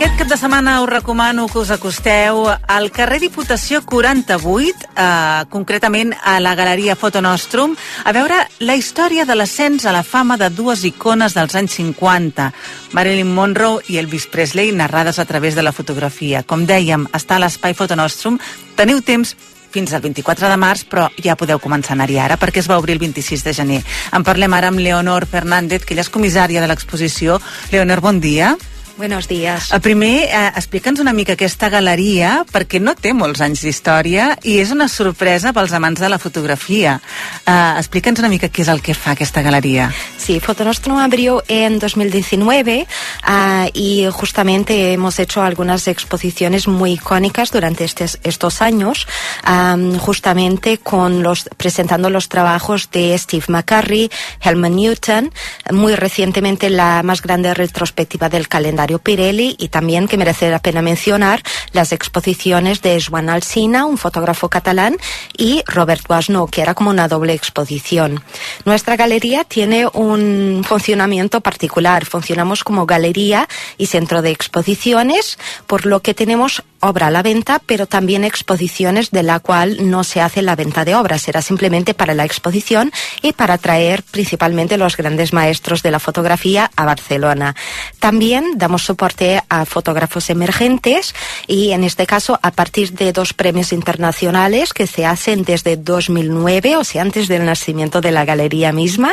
[0.00, 6.14] Aquest cap de setmana us recomano que us acosteu al carrer Diputació 48, eh, concretament
[6.24, 7.74] a la Galeria Fotonostrum,
[8.08, 12.48] a veure la història de l'ascens a la fama de dues icones dels anys 50,
[12.96, 16.46] Marilyn Monroe i Elvis Presley, narrades a través de la fotografia.
[16.48, 18.40] Com dèiem, està a l'espai Fotonostrum.
[18.80, 19.36] Teniu temps
[19.70, 22.80] fins al 24 de març, però ja podeu començar a anar-hi ara perquè es va
[22.80, 23.84] obrir el 26 de gener.
[24.16, 27.36] En parlem ara amb Leonor Fernández, que ella és comissària de l'exposició.
[27.68, 28.56] Leonor, bon dia.
[28.96, 29.70] Buenos días.
[29.80, 34.72] Primer, eh, explica'ns una mica aquesta galeria, perquè no té molts anys d'història i és
[34.74, 36.98] una sorpresa pels amants de la fotografia.
[37.46, 39.90] Eh, explica'ns una mica què és el que fa aquesta galeria.
[40.18, 42.86] Sí, Fotonostrum abrió en 2019
[43.26, 49.06] uh, y justamente hemos hecho algunas exposiciones muy icónicas durante estes, estos años,
[49.48, 54.10] um, justamente con los presentando los trabajos de Steve McCurry,
[54.42, 55.32] Helmut Newton,
[55.72, 60.82] muy recientemente la más grande retrospectiva del calendario Pirelli y también que merece la pena
[60.82, 64.96] mencionar las exposiciones de Joan Alsina, un fotógrafo catalán,
[65.36, 68.22] y Robert Guasno, que era como una doble exposición.
[68.64, 72.04] Nuestra galería tiene un funcionamiento particular.
[72.04, 77.60] Funcionamos como galería y centro de exposiciones, por lo que tenemos obra a la venta,
[77.64, 81.22] pero también exposiciones de la cual no se hace la venta de obras.
[81.22, 86.70] Será simplemente para la exposición y para traer principalmente los grandes maestros de la fotografía
[86.76, 87.54] a Barcelona.
[87.98, 91.14] También damos soporte a fotógrafos emergentes
[91.46, 96.76] y en este caso a partir de dos premios internacionales que se hacen desde 2009,
[96.76, 99.12] o sea, antes del nacimiento de la galería misma.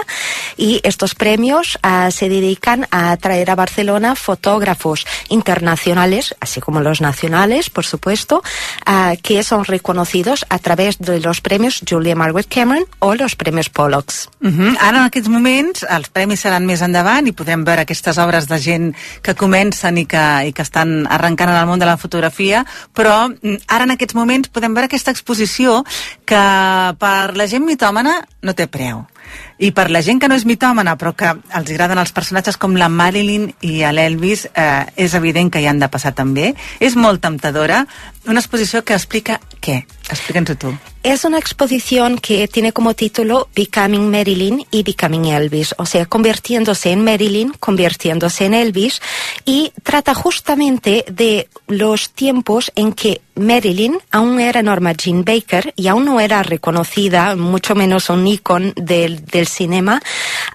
[0.55, 7.01] Y estos premios uh, se dedican a traer a Barcelona fotógrafos internacionales, así como los
[7.01, 8.43] nacionales, originales, por supuesto,
[8.86, 13.70] ah, que son reconocidos a través de los premios Julia Margaret Cameron o los premios
[13.70, 14.30] Pollux.
[14.41, 14.78] Uh -huh.
[14.80, 18.60] Ara, en aquests moments, els premis seran més endavant i podrem veure aquestes obres de
[18.60, 22.66] gent que comencen i que, i que estan arrencant en el món de la fotografia,
[22.93, 25.84] però mm, ara, en aquests moments, podem veure aquesta exposició
[26.26, 26.43] que
[26.99, 29.05] per la gent mitòmana no té preu.
[29.57, 32.78] I per la gent que no és mitòmana, però que els agraden els personatges com
[32.78, 36.53] la Marilyn i l'Elvis, eh, és evident que hi han de passar també.
[36.80, 37.86] És molt temptadora.
[38.28, 39.39] Una exposició que explica
[40.09, 40.78] Explica'ns-ho tu.
[41.03, 46.91] Es una exposición que tiene como título Becoming Marilyn y Becoming Elvis, o sea, convirtiéndose
[46.91, 49.01] en Marilyn, convirtiéndose en Elvis,
[49.45, 55.88] y trata justamente de los tiempos en que Marilyn aún era Norma Jean Baker y
[55.88, 60.01] aún no era reconocida, mucho menos un icon del, del cinema,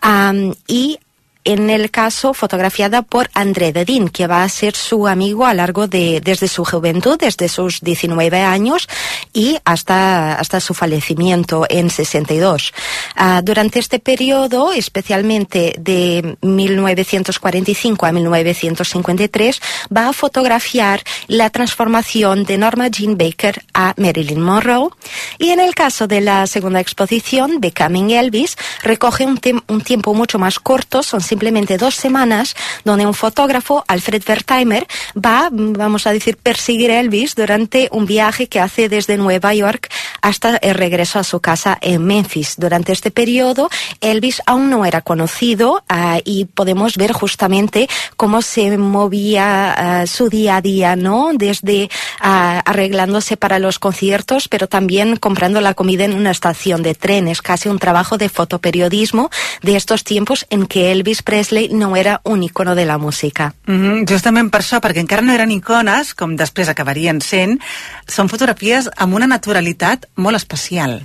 [0.05, 0.99] um, y
[1.45, 5.89] en el caso fotografiada por André Dedin, que va a ser su amigo a largo
[5.89, 8.89] de, desde su juventud, desde sus 19 años
[9.33, 12.73] y hasta, hasta su fallecimiento en 62.
[13.19, 19.61] Uh, durante este periodo, especialmente de 1945 a 1953,
[19.95, 24.91] va a fotografiar la transformación de Norma Jean Baker a Marilyn Monroe.
[25.39, 30.39] Y en el caso de la segunda exposición, Becoming Elvis, recoge un, un tiempo mucho
[30.39, 32.55] más corto, son simplemente dos semanas,
[32.85, 38.49] donde un fotógrafo, Alfred Wertheimer, va, vamos a decir, perseguir a Elvis durante un viaje
[38.49, 42.57] que hace desde Nueva York hasta el regreso a su casa en Memphis.
[42.59, 43.71] Durante este periodo,
[44.03, 50.29] Elvis aún no era conocido uh, y podemos ver justamente cómo se movía uh, su
[50.29, 51.31] día a día, ¿no?
[51.33, 56.95] Desde uh, arreglándose para los conciertos, pero también comprando la comida en una estación de
[56.95, 59.31] trenes, casi un trabajo de fotoperiodismo
[59.63, 63.55] de estos tiempos en que Elvis Presley no era un icono de la música.
[63.67, 64.11] Mm -hmm.
[64.11, 67.61] Justament per això, perquè encara no eren icones, com després acabarien sent,
[68.07, 71.03] són fotografies amb una naturalitat molt especial.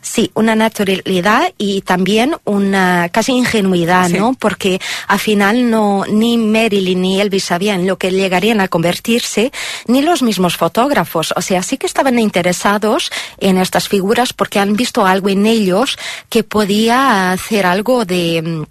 [0.00, 4.14] Sí, una naturalidad y también una casi ingenuidad, sí.
[4.14, 4.34] ¿no?
[4.34, 9.52] Porque al final no ni Marilyn ni Elvis sabían lo que llegarían a convertirse,
[9.86, 11.34] ni los mismos fotógrafos.
[11.36, 15.98] O sea, sí que estaban interesados en estas figuras porque han visto algo en ellos
[16.30, 18.64] que podía hacer algo de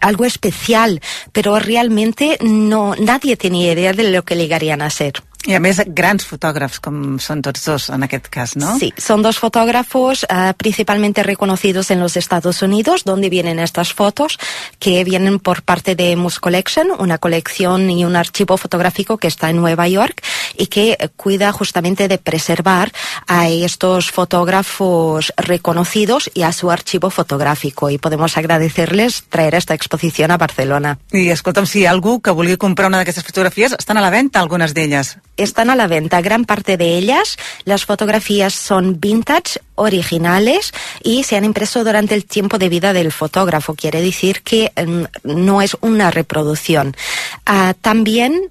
[0.00, 1.00] algo especial,
[1.32, 5.22] pero realmente no nadie tenía idea de lo que llegarían a ser.
[5.48, 8.74] I a més, grans fotògrafs, com són tots dos en aquest cas, ¿no?
[8.76, 14.38] Sí, son dos fotógrafos uh, principalmente reconocidos en los Estados Unidos, donde vienen estas fotos,
[14.78, 19.48] que vienen por parte de Mus Collection, una colección y un archivo fotográfico que está
[19.48, 20.22] en Nueva York
[20.58, 22.92] y que cuida justamente de preservar
[23.26, 27.88] a estos fotógrafos reconocidos y a su archivo fotográfico.
[27.88, 30.98] Y podemos agradecerles traer esta exposición a Barcelona.
[31.12, 34.74] I escolta'm, si algú que vulgui comprar una d'aquestes fotografies, estan a la venda algunes
[34.76, 36.20] d'elles están a la venta.
[36.20, 40.72] Gran parte de ellas, las fotografías son vintage, originales
[41.02, 43.74] y se han impreso durante el tiempo de vida del fotógrafo.
[43.74, 46.94] Quiere decir que um, no es una reproducción.
[47.48, 48.50] Uh, también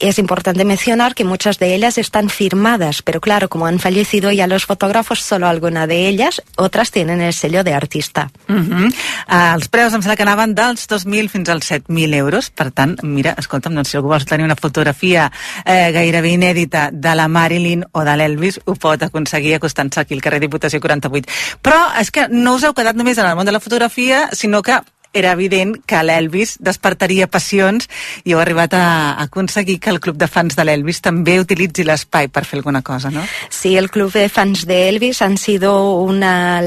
[0.00, 4.46] es importante mencionar que muchas de ellas están firmadas, pero claro, como han fallecido ya
[4.46, 8.30] los fotógrafos, solo alguna de ellas, otras tienen el sello de artista.
[8.48, 8.88] Uh -huh.
[8.88, 13.02] uh, els preus em sembla que anaven dels 2.000 fins als 7.000 euros, per tant,
[13.02, 15.30] mira, escolta'm, doncs si algú vol tenir una fotografia
[15.64, 20.20] eh, gairebé inèdita de la Marilyn o de l'Elvis, ho pot aconseguir acostant-se aquí al
[20.20, 21.28] carrer Diputació 48.
[21.62, 24.62] Però és que no us heu quedat només en el món de la fotografia, sinó
[24.62, 24.80] que
[25.12, 27.88] era evident que l'Elvis despertaria passions
[28.24, 32.28] i heu arribat a, aconseguir que el club de fans de l'Elvis també utilitzi l'espai
[32.28, 33.24] per fer alguna cosa, ¿no?
[33.48, 36.62] Sí, el club de fans de Elvis han sido una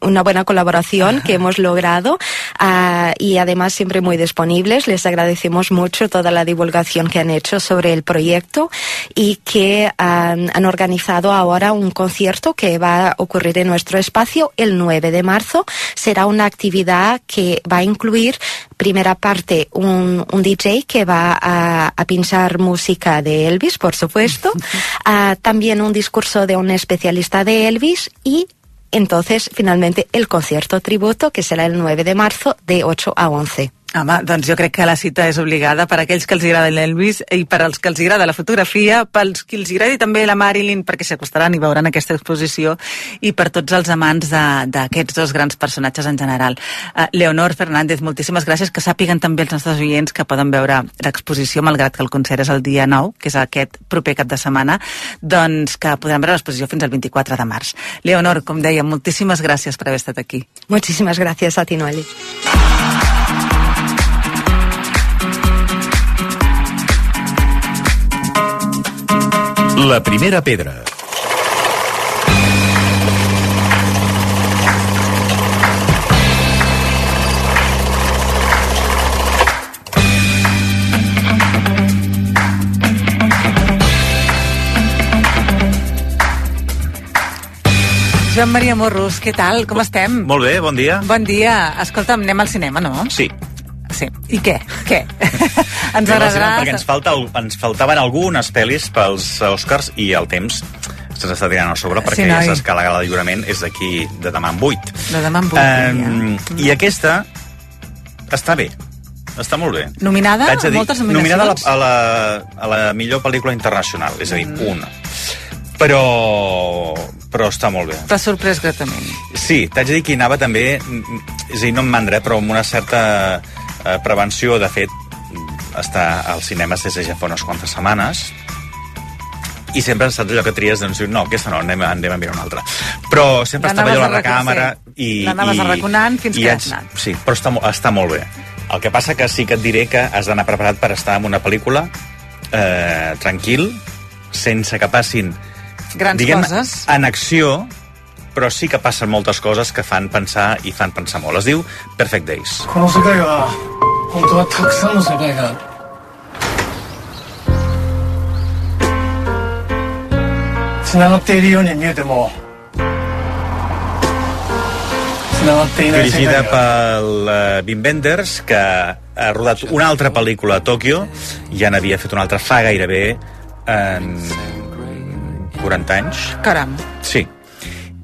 [0.00, 2.18] una buena colaboración que hemos logrado
[2.60, 4.86] uh, y además siempre muy disponibles.
[4.86, 8.70] Les agradecemos mucho toda la divulgación que han hecho sobre el proyecto
[9.14, 14.52] y que han, han organizado ahora un concierto que va a ocurrir en nuestro espacio
[14.56, 15.64] el 9 de marzo.
[15.94, 18.38] Será una actividad que va a incluir
[18.76, 24.52] primera parte un, un DJ que va a, a, pinchar música de Elvis, por supuesto,
[24.54, 28.46] uh, también un discurso de un especialista de Elvis y
[28.90, 33.72] entonces finalmente el concierto tributo que será el 9 de marzo de 8 a 11.
[33.96, 37.22] Home, doncs jo crec que la cita és obligada per aquells que els agrada l'Elvis
[37.32, 40.82] i per als que els agrada la fotografia, pels que els agradi també la Marilyn,
[40.84, 42.74] perquè s'acostaran i veuran aquesta exposició,
[43.24, 46.58] i per tots els amants d'aquests dos grans personatges en general.
[46.92, 51.64] Uh, Leonor Fernández, moltíssimes gràcies, que sàpiguen també els nostres oients que poden veure l'exposició,
[51.64, 54.76] malgrat que el concert és el dia 9, que és aquest proper cap de setmana,
[55.22, 57.72] doncs que podran veure l'exposició fins al 24 de març.
[58.04, 60.44] Leonor, com deia, moltíssimes gràcies per haver estat aquí.
[60.68, 62.04] Muchísimas gracias a ti, Noeli.
[69.78, 70.82] La primera pedra.
[88.34, 89.62] Joan Maria Morros, què tal?
[89.70, 90.24] Com estem?
[90.26, 90.98] Molt bé, bon dia.
[91.06, 91.54] Bon dia.
[91.86, 93.06] Escolta'm, anem al cinema, no?
[93.14, 93.30] Sí.
[93.94, 94.08] Sí.
[94.28, 94.58] I què?
[94.88, 95.00] Què?
[95.98, 96.58] ens agradarà...
[96.60, 100.62] Perquè ens, falta, ens faltaven algunes pel·lis pels Oscars i el temps
[101.18, 103.58] se'ns està tirant a sobre perquè Sí, ja saps que la gala de lliurament és
[103.64, 104.92] d'aquí de demà en 8.
[105.10, 107.24] De demà en vuit, Um, I aquesta
[108.30, 108.68] està bé.
[109.38, 109.84] Està molt bé.
[110.02, 110.50] Nominada?
[110.58, 111.66] Dir, Moltes nominada a la, nominacions?
[111.66, 111.92] a, la,
[112.58, 114.66] a la millor pel·lícula internacional, és a dir, Mm.
[114.76, 114.88] una.
[115.78, 116.00] Però,
[117.30, 117.98] però està molt bé.
[118.10, 119.04] T'ha sorprès gratament.
[119.38, 122.50] Sí, t'haig de dir que anava també, és a dir, no em mandra, però amb
[122.50, 123.40] una certa
[123.84, 124.90] eh, prevenció, de fet,
[125.78, 128.28] està als cinemes des de ja fa unes quantes setmanes,
[129.76, 132.46] i sempre saps allò que tries, doncs no, aquesta no, anem, anem a mirar una
[132.46, 132.62] altra.
[133.10, 135.02] Però sempre estava allò a la L'anaves a recàmera reconèixer.
[135.04, 135.24] i...
[135.28, 136.94] L'anaves arraconant fins i que has anat.
[136.98, 138.22] Sí, però està, està molt bé.
[138.72, 141.28] El que passa que sí que et diré que has d'anar preparat per estar en
[141.28, 141.86] una pel·lícula
[142.52, 143.68] eh, tranquil,
[144.32, 145.32] sense que passin
[145.96, 146.84] Grans diguem, coses.
[146.88, 147.68] en acció,
[148.37, 151.37] però sí que passen moltes coses que fan pensar i fan pensar molt.
[151.37, 151.63] Es diu
[151.97, 152.65] Perfect Days.
[152.67, 153.47] この世界は
[154.11, 155.73] 本当はたくさんの世界がある
[160.85, 162.29] 繋がっているように見えても
[165.43, 171.03] 繋がっていない世界 Dirigida が pel uh, Wim Wenders, que ha rodat una altra pel·lícula a Tòquio,
[171.51, 173.17] ja n'havia fet una altra fa gairebé
[173.67, 174.15] en
[175.61, 176.37] 40 anys.
[176.45, 176.77] Caram.
[177.01, 177.27] Sí.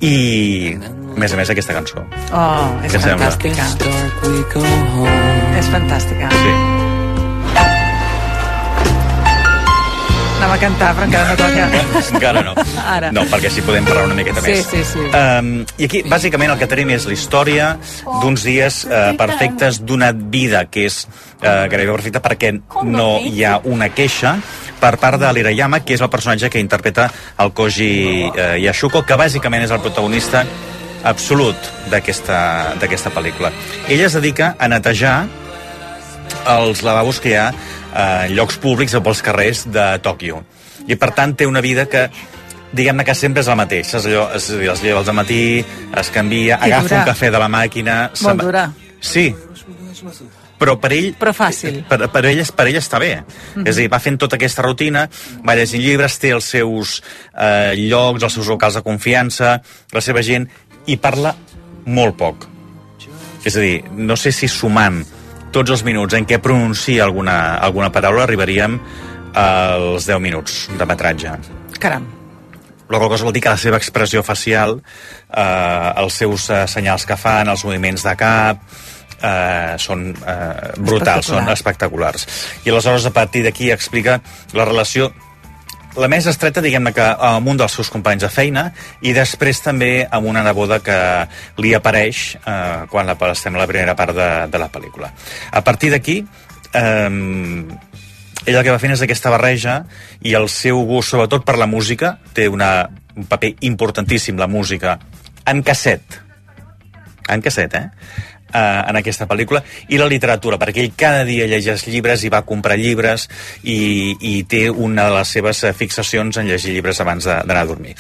[0.00, 2.02] I, a més a més, aquesta cançó.
[2.34, 3.30] Oh, és Què sembla?
[3.30, 3.64] fantàstica.
[5.58, 6.28] És fantàstica.
[6.34, 6.54] Sí.
[10.44, 11.68] Anava a cantar, però encara no toca.
[12.18, 12.52] Encara no.
[12.84, 13.08] Ara.
[13.16, 14.66] No, perquè així podem parlar una miqueta Sí, més.
[14.68, 15.04] sí, sí.
[15.16, 17.70] Um, I aquí, bàsicament, el que tenim és la història
[18.20, 22.52] d'uns dies uh, perfectes d'una vida que és uh, gairebé perfecta perquè
[22.84, 24.34] no hi ha una queixa
[24.84, 27.08] per part de l'Irayama, que és el personatge que interpreta
[27.40, 27.92] el Koji
[28.28, 30.44] uh, Yashuko, que bàsicament és el protagonista
[31.04, 31.56] absolut
[31.92, 33.52] d'aquesta pel·lícula.
[33.88, 35.16] Ella es dedica a netejar
[36.52, 37.48] els lavabos que hi ha
[37.94, 40.42] a llocs públics o pels carrers de Tòquio.
[40.84, 42.08] I, per tant, té una vida que
[42.74, 44.00] diguem-ne que sempre és la mateixa.
[44.00, 45.44] És allò, dir, es lleva al matí,
[45.96, 47.00] es canvia, I agafa dura.
[47.00, 47.98] un cafè de la màquina...
[48.24, 48.66] Molt dura.
[49.00, 49.28] Sí,
[50.64, 51.10] però per ell...
[51.20, 51.82] Però fàcil.
[51.88, 53.12] Per, per, ell, per ell està bé.
[53.20, 53.66] Mhm.
[53.68, 55.04] És a dir, va fent tota aquesta rutina,
[55.44, 56.96] va llegint llibres, té els seus
[57.36, 59.58] eh, llocs, els seus locals de confiança,
[59.92, 60.48] la seva gent,
[60.88, 61.34] i parla
[61.84, 62.48] molt poc.
[63.44, 65.02] És a dir, no sé si sumant
[65.52, 68.78] tots els minuts en què pronuncia alguna, alguna paraula arribaríem
[69.36, 71.36] als 10 minuts de metratge.
[71.82, 72.08] Caram.
[72.88, 74.78] La qual cosa vol dir que la seva expressió facial,
[75.28, 78.64] eh, els seus eh, senyals que fan, els moviments de cap,
[79.20, 82.26] eh, són eh, brutals, són espectaculars.
[82.64, 84.20] I aleshores, a partir d'aquí, explica
[84.52, 85.12] la relació
[85.94, 88.64] la més estreta, diguem-ne, que amb un dels seus companys de feina
[89.06, 90.96] i després també amb una neboda que
[91.62, 95.12] li apareix eh, quan la, estem a la primera part de, de la pel·lícula.
[95.52, 96.18] A partir d'aquí,
[96.74, 97.10] eh,
[98.44, 99.78] ella el que va fent és aquesta barreja
[100.20, 104.98] i el seu gust, sobretot per la música, té una, un paper importantíssim, la música,
[105.46, 106.20] en casset.
[107.30, 107.88] En casset, eh?
[108.54, 112.42] Eh, en aquesta pel·lícula, i la literatura, perquè ell cada dia llegeix llibres i va
[112.46, 113.28] comprar llibres
[113.62, 117.66] i, i té una de les seves eh, fixacions en llegir llibres abans d'anar a
[117.66, 117.96] dormir.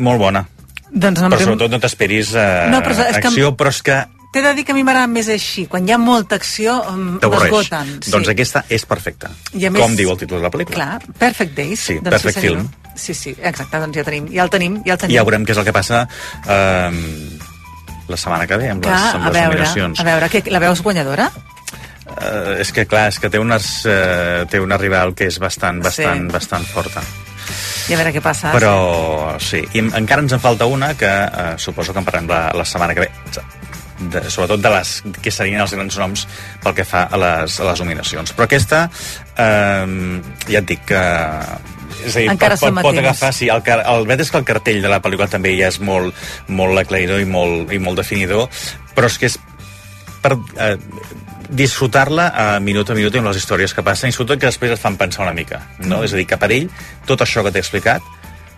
[0.00, 0.46] Molt bona.
[0.90, 4.00] Doncs em Però sobretot no t'esperis eh, No, però és que- acció, però és que
[4.30, 5.64] T'he de dir que a mi m'agrada més així.
[5.66, 7.96] Quan hi ha molta acció, m'esgoten.
[7.98, 8.12] Sí.
[8.14, 9.26] Doncs aquesta és perfecta.
[9.58, 10.76] I a més- Com diu el títol de la pel·lícula.
[10.76, 11.80] Clar, Perfect Days.
[11.80, 12.60] Sí, doncs Perfect senyor.
[12.60, 12.68] Film.
[12.94, 15.14] Sí, sí, exacte, doncs ja tenim, ja el tenim, ja el tenim.
[15.14, 16.04] I ja veurem què és el que passa
[16.46, 16.90] eh,
[18.10, 20.00] la setmana que ve amb les, Clar, amb a les veure, nominacions.
[20.00, 21.30] a veure, què, la veus guanyadora?
[22.10, 25.78] Eh, és que clar, és que té, unes, eh, té una rival que és bastant,
[25.84, 26.32] bastant, Sí.
[26.34, 27.02] bastant forta.
[27.88, 28.52] I a veure què passa.
[28.54, 32.28] Però sí, i en- encara ens en falta una que eh, suposo que en parlem
[32.28, 33.10] la, la setmana que ve.
[34.00, 36.22] De, sobretot de les que serien els grans noms
[36.62, 38.32] pel que fa a les, a les nominacions.
[38.32, 38.88] Però aquesta,
[39.36, 41.02] eh, ja et dic que...
[42.04, 43.32] És a dir, Encara pot, pot, pot agafar...
[43.36, 46.16] Sí, el, el veritat és que el cartell de la pel·lícula també ja és molt,
[46.48, 48.48] molt aclaridor i molt, i molt definidor,
[48.96, 49.38] però és que és
[50.20, 50.76] per eh,
[51.50, 54.80] disfrutar-la a minut a minut amb les històries que passen i sobretot que després et
[54.80, 55.98] fan pensar una mica no?
[55.98, 56.04] Mm.
[56.06, 56.70] és a dir, que per ell
[57.08, 58.04] tot això que t'he explicat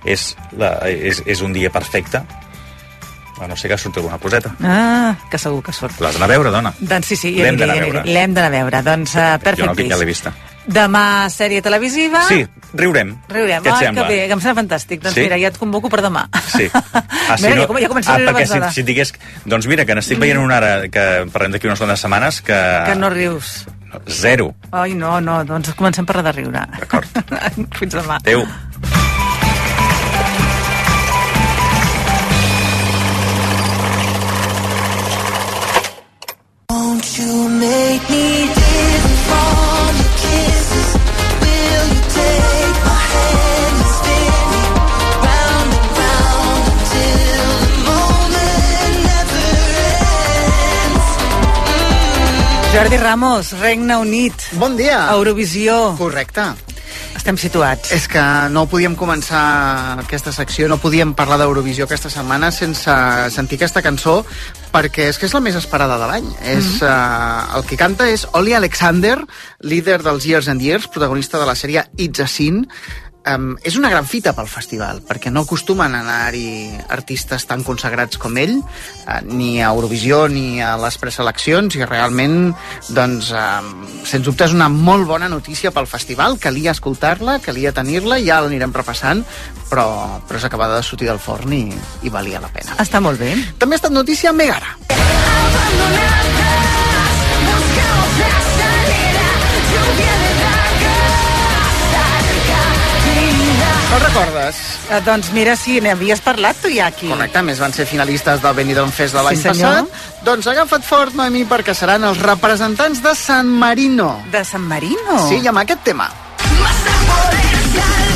[0.04, 2.20] és, la, és, és un dia perfecte
[3.42, 5.98] a no sé que surti alguna coseta Ah, que segur que surt.
[6.02, 8.02] l'has d'anar a veure, dona Doncs sí, sí, L'hem d'anar a veure.
[8.06, 8.82] L'hem d'anar a veure.
[8.86, 10.34] Doncs uh, jo no, que ja l'he vista
[10.66, 12.20] Demà, sèrie televisiva.
[12.28, 12.44] Sí,
[12.78, 13.16] riurem.
[13.28, 13.62] Riurem.
[13.64, 14.04] Què et Ai, sembla?
[14.06, 15.00] que bé, que em sembla fantàstic.
[15.02, 15.24] Doncs Sí?
[15.26, 16.28] mira, ja et convoco per demà.
[16.54, 16.68] Sí.
[17.32, 19.12] Ah, Mira, ja com- ja començo a riure perquè si, si et digués...
[19.48, 22.58] Doncs mira, que n'estic veient una ara, que parlem d'aquí unes quantes setmanes, que...
[22.84, 23.62] Que no rius.
[24.10, 24.50] Zero.
[24.72, 26.66] Ai, no, no, doncs comencem per la de riure.
[26.80, 27.08] D'acord.
[27.78, 28.18] Fins demà.
[28.20, 28.42] Adéu.
[53.02, 54.32] Ramos, Regne Unit.
[54.52, 55.08] Bon dia.
[55.10, 55.96] Eurovisió.
[55.98, 56.44] Correcte.
[57.18, 57.90] Estem situats.
[57.90, 58.22] És que
[58.54, 62.94] no podíem començar aquesta secció, no podíem parlar d'Eurovisió aquesta setmana sense
[63.34, 64.20] sentir aquesta cançó,
[64.70, 66.28] perquè és que és la més esperada de l'any.
[66.54, 69.16] És, uh, el que canta és Oli Alexander,
[69.66, 72.68] líder dels Years and Years, protagonista de la sèrie It's a Sin.
[73.22, 78.18] Um, és una gran fita pel festival, perquè no acostumen a anar-hi artistes tan consagrats
[78.18, 82.50] com ell, uh, ni a Eurovisió ni a les preseleccions, i realment,
[82.90, 83.70] doncs, um,
[84.08, 88.74] sens dubte és una molt bona notícia pel festival, calia escoltar-la, calia tenir-la, ja l'anirem
[88.74, 89.22] repassant,
[89.70, 89.86] però,
[90.26, 91.64] però és acabada de sortir del forn i,
[92.02, 92.74] i valia la pena.
[92.82, 93.36] Està molt bé.
[93.62, 94.74] També ha estat notícia Megara.
[94.90, 96.61] No
[103.94, 104.56] el recordes?
[104.90, 107.08] Eh, doncs mira, sí, n'havies parlat tu ja aquí.
[107.08, 109.86] Correcte, més van ser finalistes del Benidorm Fest de l'any Sí, senyor.
[109.88, 110.22] passat.
[110.24, 114.22] Doncs agafa't fort, Noemi, perquè seran els representants de San Marino.
[114.30, 115.28] De San Marino?
[115.28, 116.10] Sí, i amb aquest tema.
[116.42, 118.11] És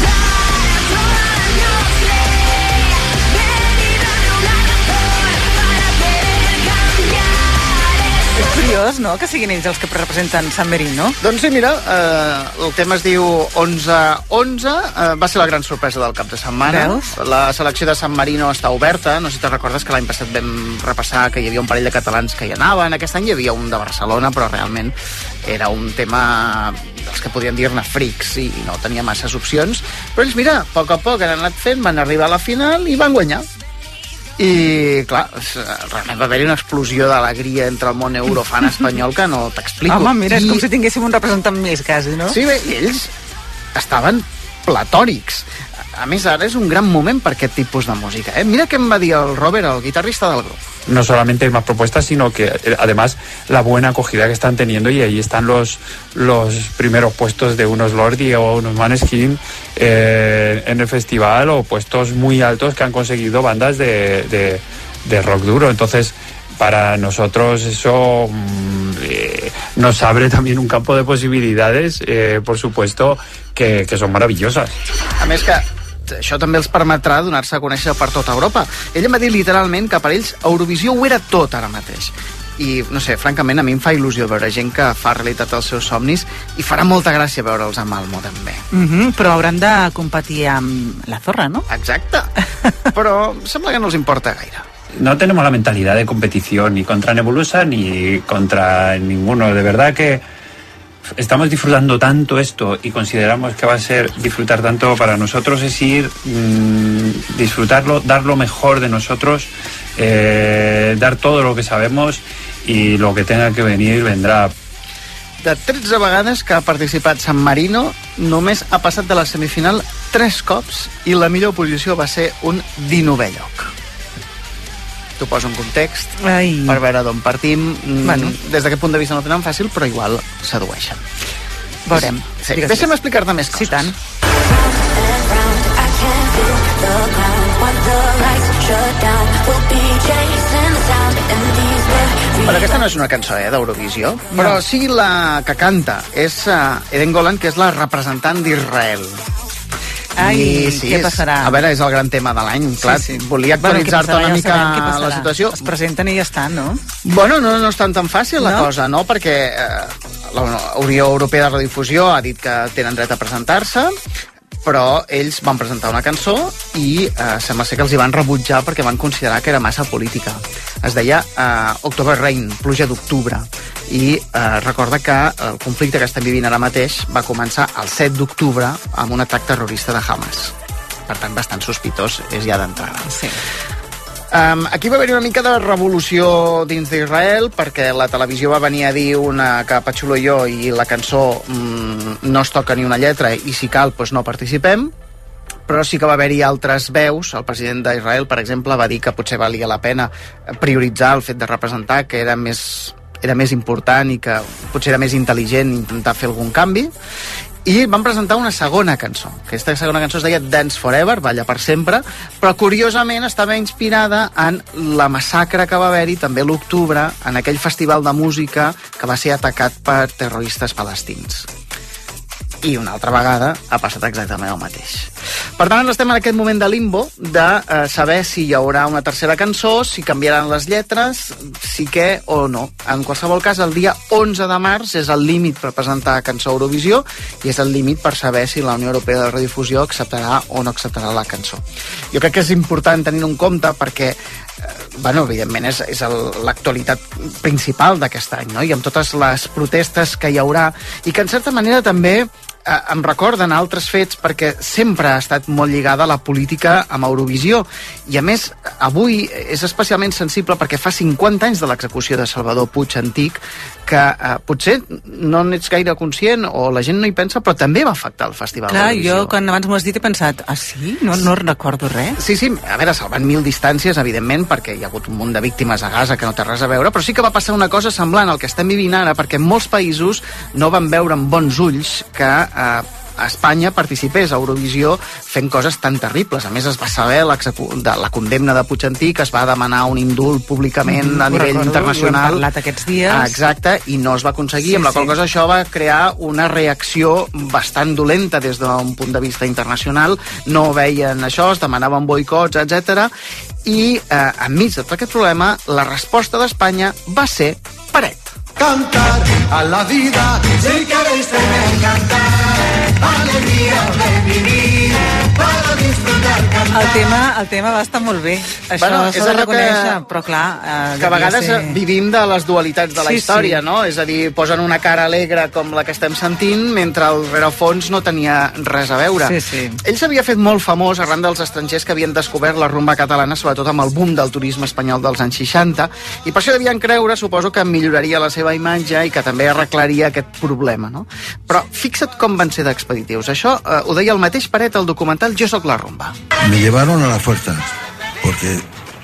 [8.66, 11.06] curiós, no?, que siguin ells els que representen San Marino.
[11.22, 13.22] Doncs sí, mira, eh, el tema es diu
[13.54, 16.86] 11-11, eh, va ser la gran sorpresa del cap de setmana.
[16.90, 17.12] Veus?
[17.30, 20.32] La selecció de San Marino està oberta, no sé si te'n recordes que l'any passat
[20.34, 20.50] vam
[20.82, 23.54] repassar que hi havia un parell de catalans que hi anaven, aquest any hi havia
[23.54, 24.90] un de Barcelona, però realment
[25.46, 29.84] era un tema dels que podien dir-ne frics i no tenia masses opcions,
[30.16, 32.90] però ells, mira, a poc a poc han anat fent, van arribar a la final
[32.90, 33.44] i van guanyar.
[34.38, 35.24] I, clar,
[35.90, 39.96] realment va haver-hi una explosió d'alegria entre el món eurofan espanyol que no t'explico.
[39.96, 42.28] Home, mira, és I- com si tinguéssim un representant més, quasi, no?
[42.32, 43.06] Sí, bé, i ells
[43.80, 44.20] estaven
[44.66, 45.44] platòrics.
[45.98, 48.32] A més, ara és un gran moment per aquest tipus de música.
[48.36, 48.44] Eh?
[48.44, 50.56] Mira què em va dir el Robert, el guitarrista del grup.
[50.88, 53.16] no solamente hay más propuestas, sino que eh, además
[53.48, 55.78] la buena acogida que están teniendo y ahí están los,
[56.14, 59.36] los primeros puestos de unos Lordi o unos Maneskin
[59.74, 64.60] eh, en el festival o puestos muy altos que han conseguido bandas de, de-
[65.06, 65.70] de rock duro.
[65.70, 66.14] Entonces,
[66.58, 73.18] para nosotros eso mm, eh, nos abre también un campo de posibilidades, eh, por supuesto,
[73.54, 74.70] que, que son maravillosas.
[75.20, 75.54] A més que
[76.12, 78.66] això també els permetrà donar-se a conèixer per tota Europa.
[78.94, 82.12] Ell em va dir literalment que per ells Eurovisió ho era tot ara mateix.
[82.58, 85.66] I, no sé, francament, a mi em fa il·lusió veure gent que fa realitat els
[85.68, 86.22] seus somnis
[86.56, 88.54] i farà molta gràcia veure'ls a Malmo, també.
[88.70, 91.64] Mhm, però hauran de competir amb la zorra, no?
[91.70, 92.22] Exacte.
[92.96, 94.64] Però sembla que no els importa gaire.
[95.00, 99.52] no tenemos la mentalidad de competición ni contra Nebulosa ni contra ninguno.
[99.54, 100.22] De verdad que
[101.16, 105.80] estamos disfrutando tanto esto y consideramos que va a ser disfrutar tanto para nosotros es
[105.82, 109.46] ir, mm, disfrutarlo, dar lo mejor de nosotros,
[109.96, 112.20] eh, dar todo lo que sabemos
[112.66, 114.50] y lo que tenga que venir vendrá.
[115.44, 119.78] De 13 vegades que ha participat San Marino, només ha passat de la semifinal
[120.10, 122.58] 3 cops i la millor posició va ser un
[122.90, 123.85] 19è lloc.
[125.18, 126.50] T'ho poso en context Ai.
[126.68, 127.70] per veure d'on partim.
[127.86, 128.32] Mm, Bueno.
[128.52, 130.98] Des d'aquest punt de vista no tenen fàcil, però igual sedueixen.
[131.86, 132.20] Veurem.
[132.42, 132.54] Sí.
[132.54, 133.68] Digues, Deixa'm explicar-te més coses.
[133.68, 133.94] Sí, tant.
[142.46, 146.76] Però aquesta no és una cançó eh, d'Eurovisió, però sí la que canta és uh,
[146.94, 149.02] Eden Golan, que és la representant d'Israel.
[150.16, 151.42] Ai, I, sí, què passarà?
[151.46, 152.68] A veure, és el gran tema de l'any.
[152.80, 153.26] Clar, Sí, sí.
[153.28, 154.18] volia Bueno, actualitzar-te passarà?
[154.24, 154.54] una Ja mica
[154.86, 155.08] passarà.
[155.08, 155.50] la situació.
[155.52, 156.78] Es presenten i ja està, no?
[157.04, 158.64] Bueno, no, no és tan tan fàcil la No?
[158.64, 159.04] cosa, no?
[159.04, 159.84] Perquè eh,
[160.34, 160.46] la
[160.80, 163.84] Unió Europea de Radiodifusió ha dit que tenen dret a presentar-se,
[164.66, 166.34] però ells van presentar una cançó
[166.74, 169.86] i eh, sembla ser que els hi van rebutjar perquè van considerar que era massa
[169.86, 170.34] política.
[170.82, 173.38] Es deia eh, October Rain, pluja d'octubre,
[173.94, 175.16] i eh, recorda que
[175.46, 179.46] el conflicte que estem vivint ara mateix va començar el 7 d'octubre amb un atac
[179.46, 180.50] terrorista de Hamas.
[181.06, 182.98] Per tant, bastant sospitós és ja d'entrada.
[183.10, 183.30] Sí.
[184.36, 188.82] Um, aquí va haver una mica de revolució dins d'Israel perquè la televisió va venir
[188.84, 192.84] a dir una que Pachulo i jo i la cançó mm, no es toca ni
[192.84, 194.90] una lletra i si cal doncs no participem
[195.66, 197.32] però sí que va haver-hi altres veus.
[197.34, 200.10] El president d'Israel, per exemple, va dir que potser valia la pena
[200.60, 202.60] prioritzar el fet de representar, que era més,
[203.22, 204.36] era més important i que
[204.72, 206.86] potser era més intel·ligent intentar fer algun canvi.
[207.66, 209.26] I van presentar una segona cançó.
[209.42, 211.98] Aquesta segona cançó es deia Dance Forever, Balla per sempre,
[212.38, 214.62] però curiosament estava inspirada en
[214.94, 219.34] la massacre que va haver-hi també l'octubre en aquell festival de música que va ser
[219.34, 221.65] atacat per terroristes palestins
[222.66, 224.96] i una altra vegada ha passat exactament el mateix.
[225.56, 229.02] Per tant, estem en aquest moment de limbo de eh, saber si hi haurà una
[229.06, 231.22] tercera cançó, si canviaran les lletres,
[231.62, 232.66] si què o no.
[232.90, 237.04] En qualsevol cas, el dia 11 de març és el límit per presentar cançó Eurovisió
[237.44, 240.74] i és el límit per saber si la Unió Europea de Radiodifusió acceptarà o no
[240.74, 241.60] acceptarà la cançó.
[242.12, 246.02] Jo crec que és important tenir en compte perquè eh, bueno, evidentment és, és
[246.44, 247.00] l'actualitat
[247.42, 248.66] principal d'aquest any, no?
[248.66, 250.70] i amb totes les protestes que hi haurà,
[251.04, 252.18] i que en certa manera també
[252.66, 257.08] eh, em recorden altres fets perquè sempre ha estat molt lligada a la política amb
[257.08, 257.64] Eurovisió
[258.10, 262.68] i a més avui és especialment sensible perquè fa 50 anys de l'execució de Salvador
[262.72, 263.40] Puig Antic
[263.86, 267.84] que eh, potser no n'ets gaire conscient o la gent no hi pensa però també
[267.86, 269.20] va afectar el Festival Clar, d'Eurovisió.
[269.22, 270.96] jo quan abans m'ho has dit he pensat, ah sí?
[271.06, 272.18] No, no recordo res.
[272.24, 275.42] Sí, sí, a veure, salvant mil distàncies, evidentment, perquè hi ha hagut un munt de
[275.44, 277.70] víctimes a Gaza que no té res a veure, però sí que va passar una
[277.72, 280.22] cosa semblant al que estem vivint ara, perquè molts països
[280.54, 282.82] no van veure amb bons ulls que eh,
[283.16, 286.44] Espanya participés a Eurovisió fent coses tan terribles.
[286.44, 289.96] A més, es va saber de la condemna de Puig Antic, es va demanar un
[289.96, 292.22] indult públicament Mhm, a nivell recordo, internacional.
[292.24, 293.10] ho hem parlat aquests dies.
[293.10, 295.08] Ah, exacte, i no es va aconseguir, Sí, amb la qual sí.
[295.08, 300.18] cosa això va crear una reacció bastant dolenta des d'un punt de vista internacional.
[300.44, 303.08] No veien això, es demanaven boicots, etc.
[303.64, 307.56] I eh, enmig de tot aquest problema, la resposta d'Espanya va ser
[307.92, 308.18] paret.
[308.58, 312.35] Cantar a la vida, si queréis tener cantar,
[313.02, 314.92] alegría de vivir,
[315.36, 315.55] para disfrutar cantar.
[316.76, 318.34] El tema, el tema va estar molt bé.
[318.68, 320.60] Això Bueno, és s'ha de reconèixer, que- però clar...
[320.62, 321.60] Eh, que a vegades ser...
[321.72, 323.64] vivim de les dualitats de la Sí, història, sí.
[323.64, 323.76] no?
[323.84, 327.88] És a dir, posen una cara alegre com la que estem sentint, mentre el rerefons
[327.90, 329.28] no tenia res a veure.
[329.28, 329.62] Sí, sí.
[329.88, 333.68] Ell s'havia fet molt famós arran dels estrangers que havien descobert la rumba catalana, sobretot
[333.72, 335.88] amb el boom del turisme espanyol dels anys 60,
[336.26, 340.08] i per això devien creure, suposo, que milloraria la seva imatge i que també arreglaria
[340.12, 341.06] aquest problema, no?
[341.48, 343.30] Però fixa't com van ser d'expeditius.
[343.32, 346.12] Això eh, ho deia el mateix Paret al documental Jo la rumba.
[346.50, 347.54] Me llevaron a la fuerza,
[348.22, 348.60] porque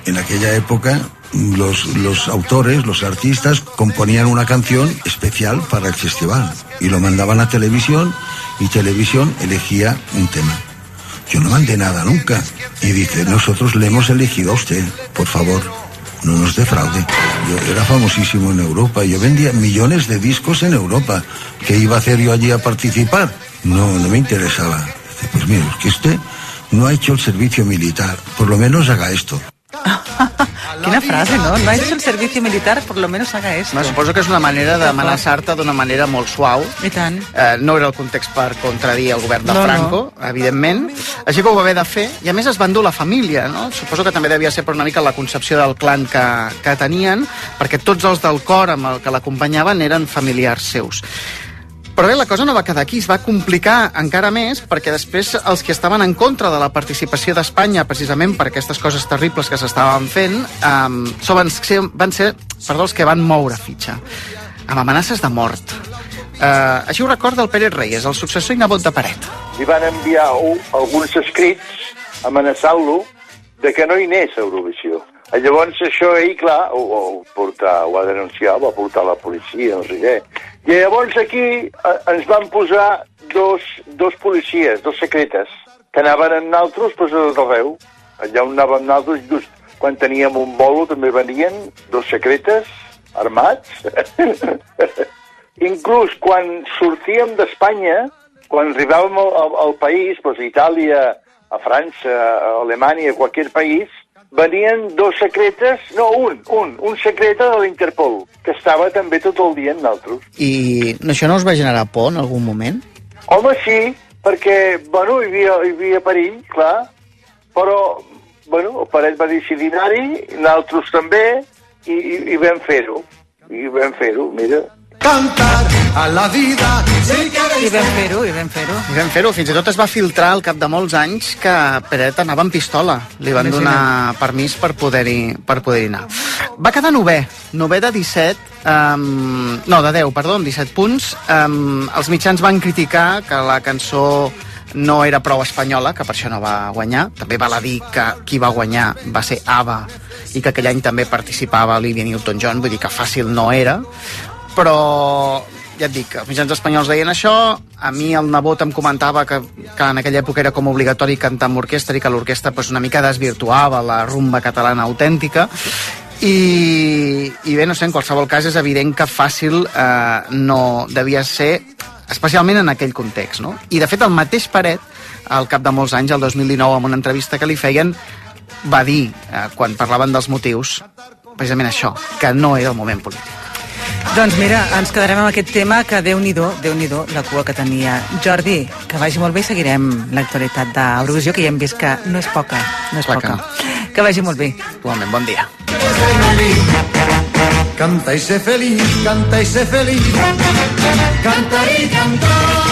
[0.07, 1.01] en aquella época
[1.33, 7.41] los, los autores, los artistas, componían una canción especial para el festival y lo mandaban
[7.41, 8.15] a televisión
[8.61, 10.57] y televisión elegía un tema.
[11.31, 12.43] Yo no mandé nada nunca.
[12.83, 14.85] Y dice, nosotros le hemos elegido a usted,
[15.15, 15.63] por favor,
[16.25, 17.07] no nos defraude.
[17.49, 21.23] Yo era famosísimo en Europa, yo vendía millones de discos en Europa.
[21.67, 23.33] ¿Qué iba a hacer yo allí a participar?
[23.65, 24.87] No, no me interesaba.
[25.33, 26.19] Pues mire, es que usted
[26.73, 29.41] no ha hecho el servicio militar, por lo menos haga esto.
[30.83, 31.57] Quina frase, no?
[31.57, 33.77] No ha hecho el servicio militar, por lo menos haga esto.
[33.77, 36.65] No, suposo que és una manera d'amenaçar-te d'una manera molt suau.
[36.83, 37.21] I tant.
[37.35, 39.67] Eh, no era el context per contradir el govern de No, no.
[39.69, 40.89] Franco, evidentment.
[41.27, 42.09] Així que ho va haver de fer.
[42.25, 43.69] I a més es va endur la família, no?
[43.71, 46.25] Suposo que també devia ser per una mica la concepció del clan que,
[46.65, 47.27] que tenien,
[47.61, 51.05] perquè tots els del cor amb el que l'acompanyaven eren familiars seus.
[52.03, 55.37] Però bé, la cosa no va quedar aquí, es va complicar encara més perquè després
[55.39, 59.55] els que estaven en contra de la participació d'Espanya precisament per aquestes coses terribles que
[59.55, 60.35] s'estaven fent
[60.67, 60.97] um,
[61.39, 63.95] van ser, van ser perdó, els que van moure fitxa
[64.67, 65.77] amb amenaces de mort.
[66.43, 69.31] Uh, així ho recorda el Pérez Reyes, el successor i nebot de Paret.
[69.61, 70.27] li van enviar
[70.75, 71.93] alguns escrits
[72.27, 73.05] amenaçant-lo
[73.63, 75.05] de que no hi anés a Eurovisió.
[75.33, 79.15] I llavors això ell, clar, ho, ho, portar, ho va denunciar, ho va portar la
[79.15, 80.19] policia, no sé què.
[80.67, 83.05] I llavors aquí eh, ens van posar
[83.35, 83.63] dos,
[83.99, 85.49] dos policies, dos secretes,
[85.91, 87.89] que anaven amb naltros pues, a tot.
[88.23, 89.51] Allà on anàvem naltros, just
[89.83, 91.57] quan teníem un bolo també venien
[91.91, 92.69] dos secretes
[93.19, 93.83] armats.
[95.71, 98.07] Inclús quan sortíem d'Espanya,
[98.47, 101.03] quan arribàvem al, al, al país, doncs a Itàlia,
[101.51, 103.91] a França, a Alemanya, a qualsevol país,
[104.33, 109.55] venien dos secretes, no, un, un, un secreta de l'Interpol, que estava també tot el
[109.59, 110.25] dia amb nosaltres.
[110.41, 112.81] I això no us va generar por en algun moment?
[113.29, 113.79] Home, sí,
[114.25, 114.57] perquè,
[114.91, 116.89] bueno, hi havia, hi havia perill, clar,
[117.55, 117.79] però,
[118.49, 120.07] bueno, el parell va decidir anar-hi,
[120.39, 121.25] nosaltres també,
[121.87, 123.03] i, i, i vam fer-ho.
[123.53, 124.65] I vam fer-ho, mira.
[125.03, 126.69] cantar a la vida.
[127.61, 128.77] I vam fer-ho, i vam fer-ho.
[128.93, 131.53] I vam fer-ho, fins i tot es va filtrar al cap de molts anys que
[131.91, 132.97] Peret anava amb pistola.
[133.21, 136.07] Li van donar permís per poder-hi per poder anar.
[136.63, 137.19] Va quedar novè,
[137.59, 141.13] novè de 17, um, no, de 10, perdó, amb 17 punts.
[141.29, 144.33] Um, els mitjans van criticar que la cançó
[144.75, 147.11] no era prou espanyola, que per això no va guanyar.
[147.19, 149.81] També val a dir que qui va guanyar va ser ABBA
[150.33, 153.83] i que aquell any també participava Olivia Newton-John, vull dir que fàcil no era.
[154.57, 154.79] Però
[155.83, 159.41] ja et dic, els mitjans espanyols deien això, a mi el nebot em comentava que,
[159.75, 162.83] que en aquella època era com obligatori cantar amb orquestra i que l'orquestra pues, una
[162.83, 165.49] mica desvirtuava la rumba catalana autèntica
[166.23, 171.25] i, i bé, no sé, en qualsevol cas és evident que fàcil eh, no devia
[171.27, 171.57] ser
[172.13, 173.57] especialment en aquell context, no?
[173.75, 174.91] I de fet el mateix Paret,
[175.35, 177.91] al cap de molts anys, el 2019, en una entrevista que li feien,
[178.71, 180.79] va dir, eh, quan parlaven dels motius,
[181.35, 183.42] precisament això, que no era el moment polític.
[184.13, 188.01] Doncs mira, ens quedarem amb aquest tema que déu nhi déu la cua que tenia.
[188.25, 192.19] Jordi, que vagi molt bé i seguirem l'actualitat d'Eurovisió, que ja hem vist que no
[192.19, 192.61] és poca,
[192.93, 193.39] no és Clar poca.
[193.95, 194.53] Que vagi molt bé.
[194.81, 195.49] Igualment, bon dia.
[197.79, 200.03] Canta y sé feliz, canta y sé feliz.
[201.23, 202.72] Cantar y cantar.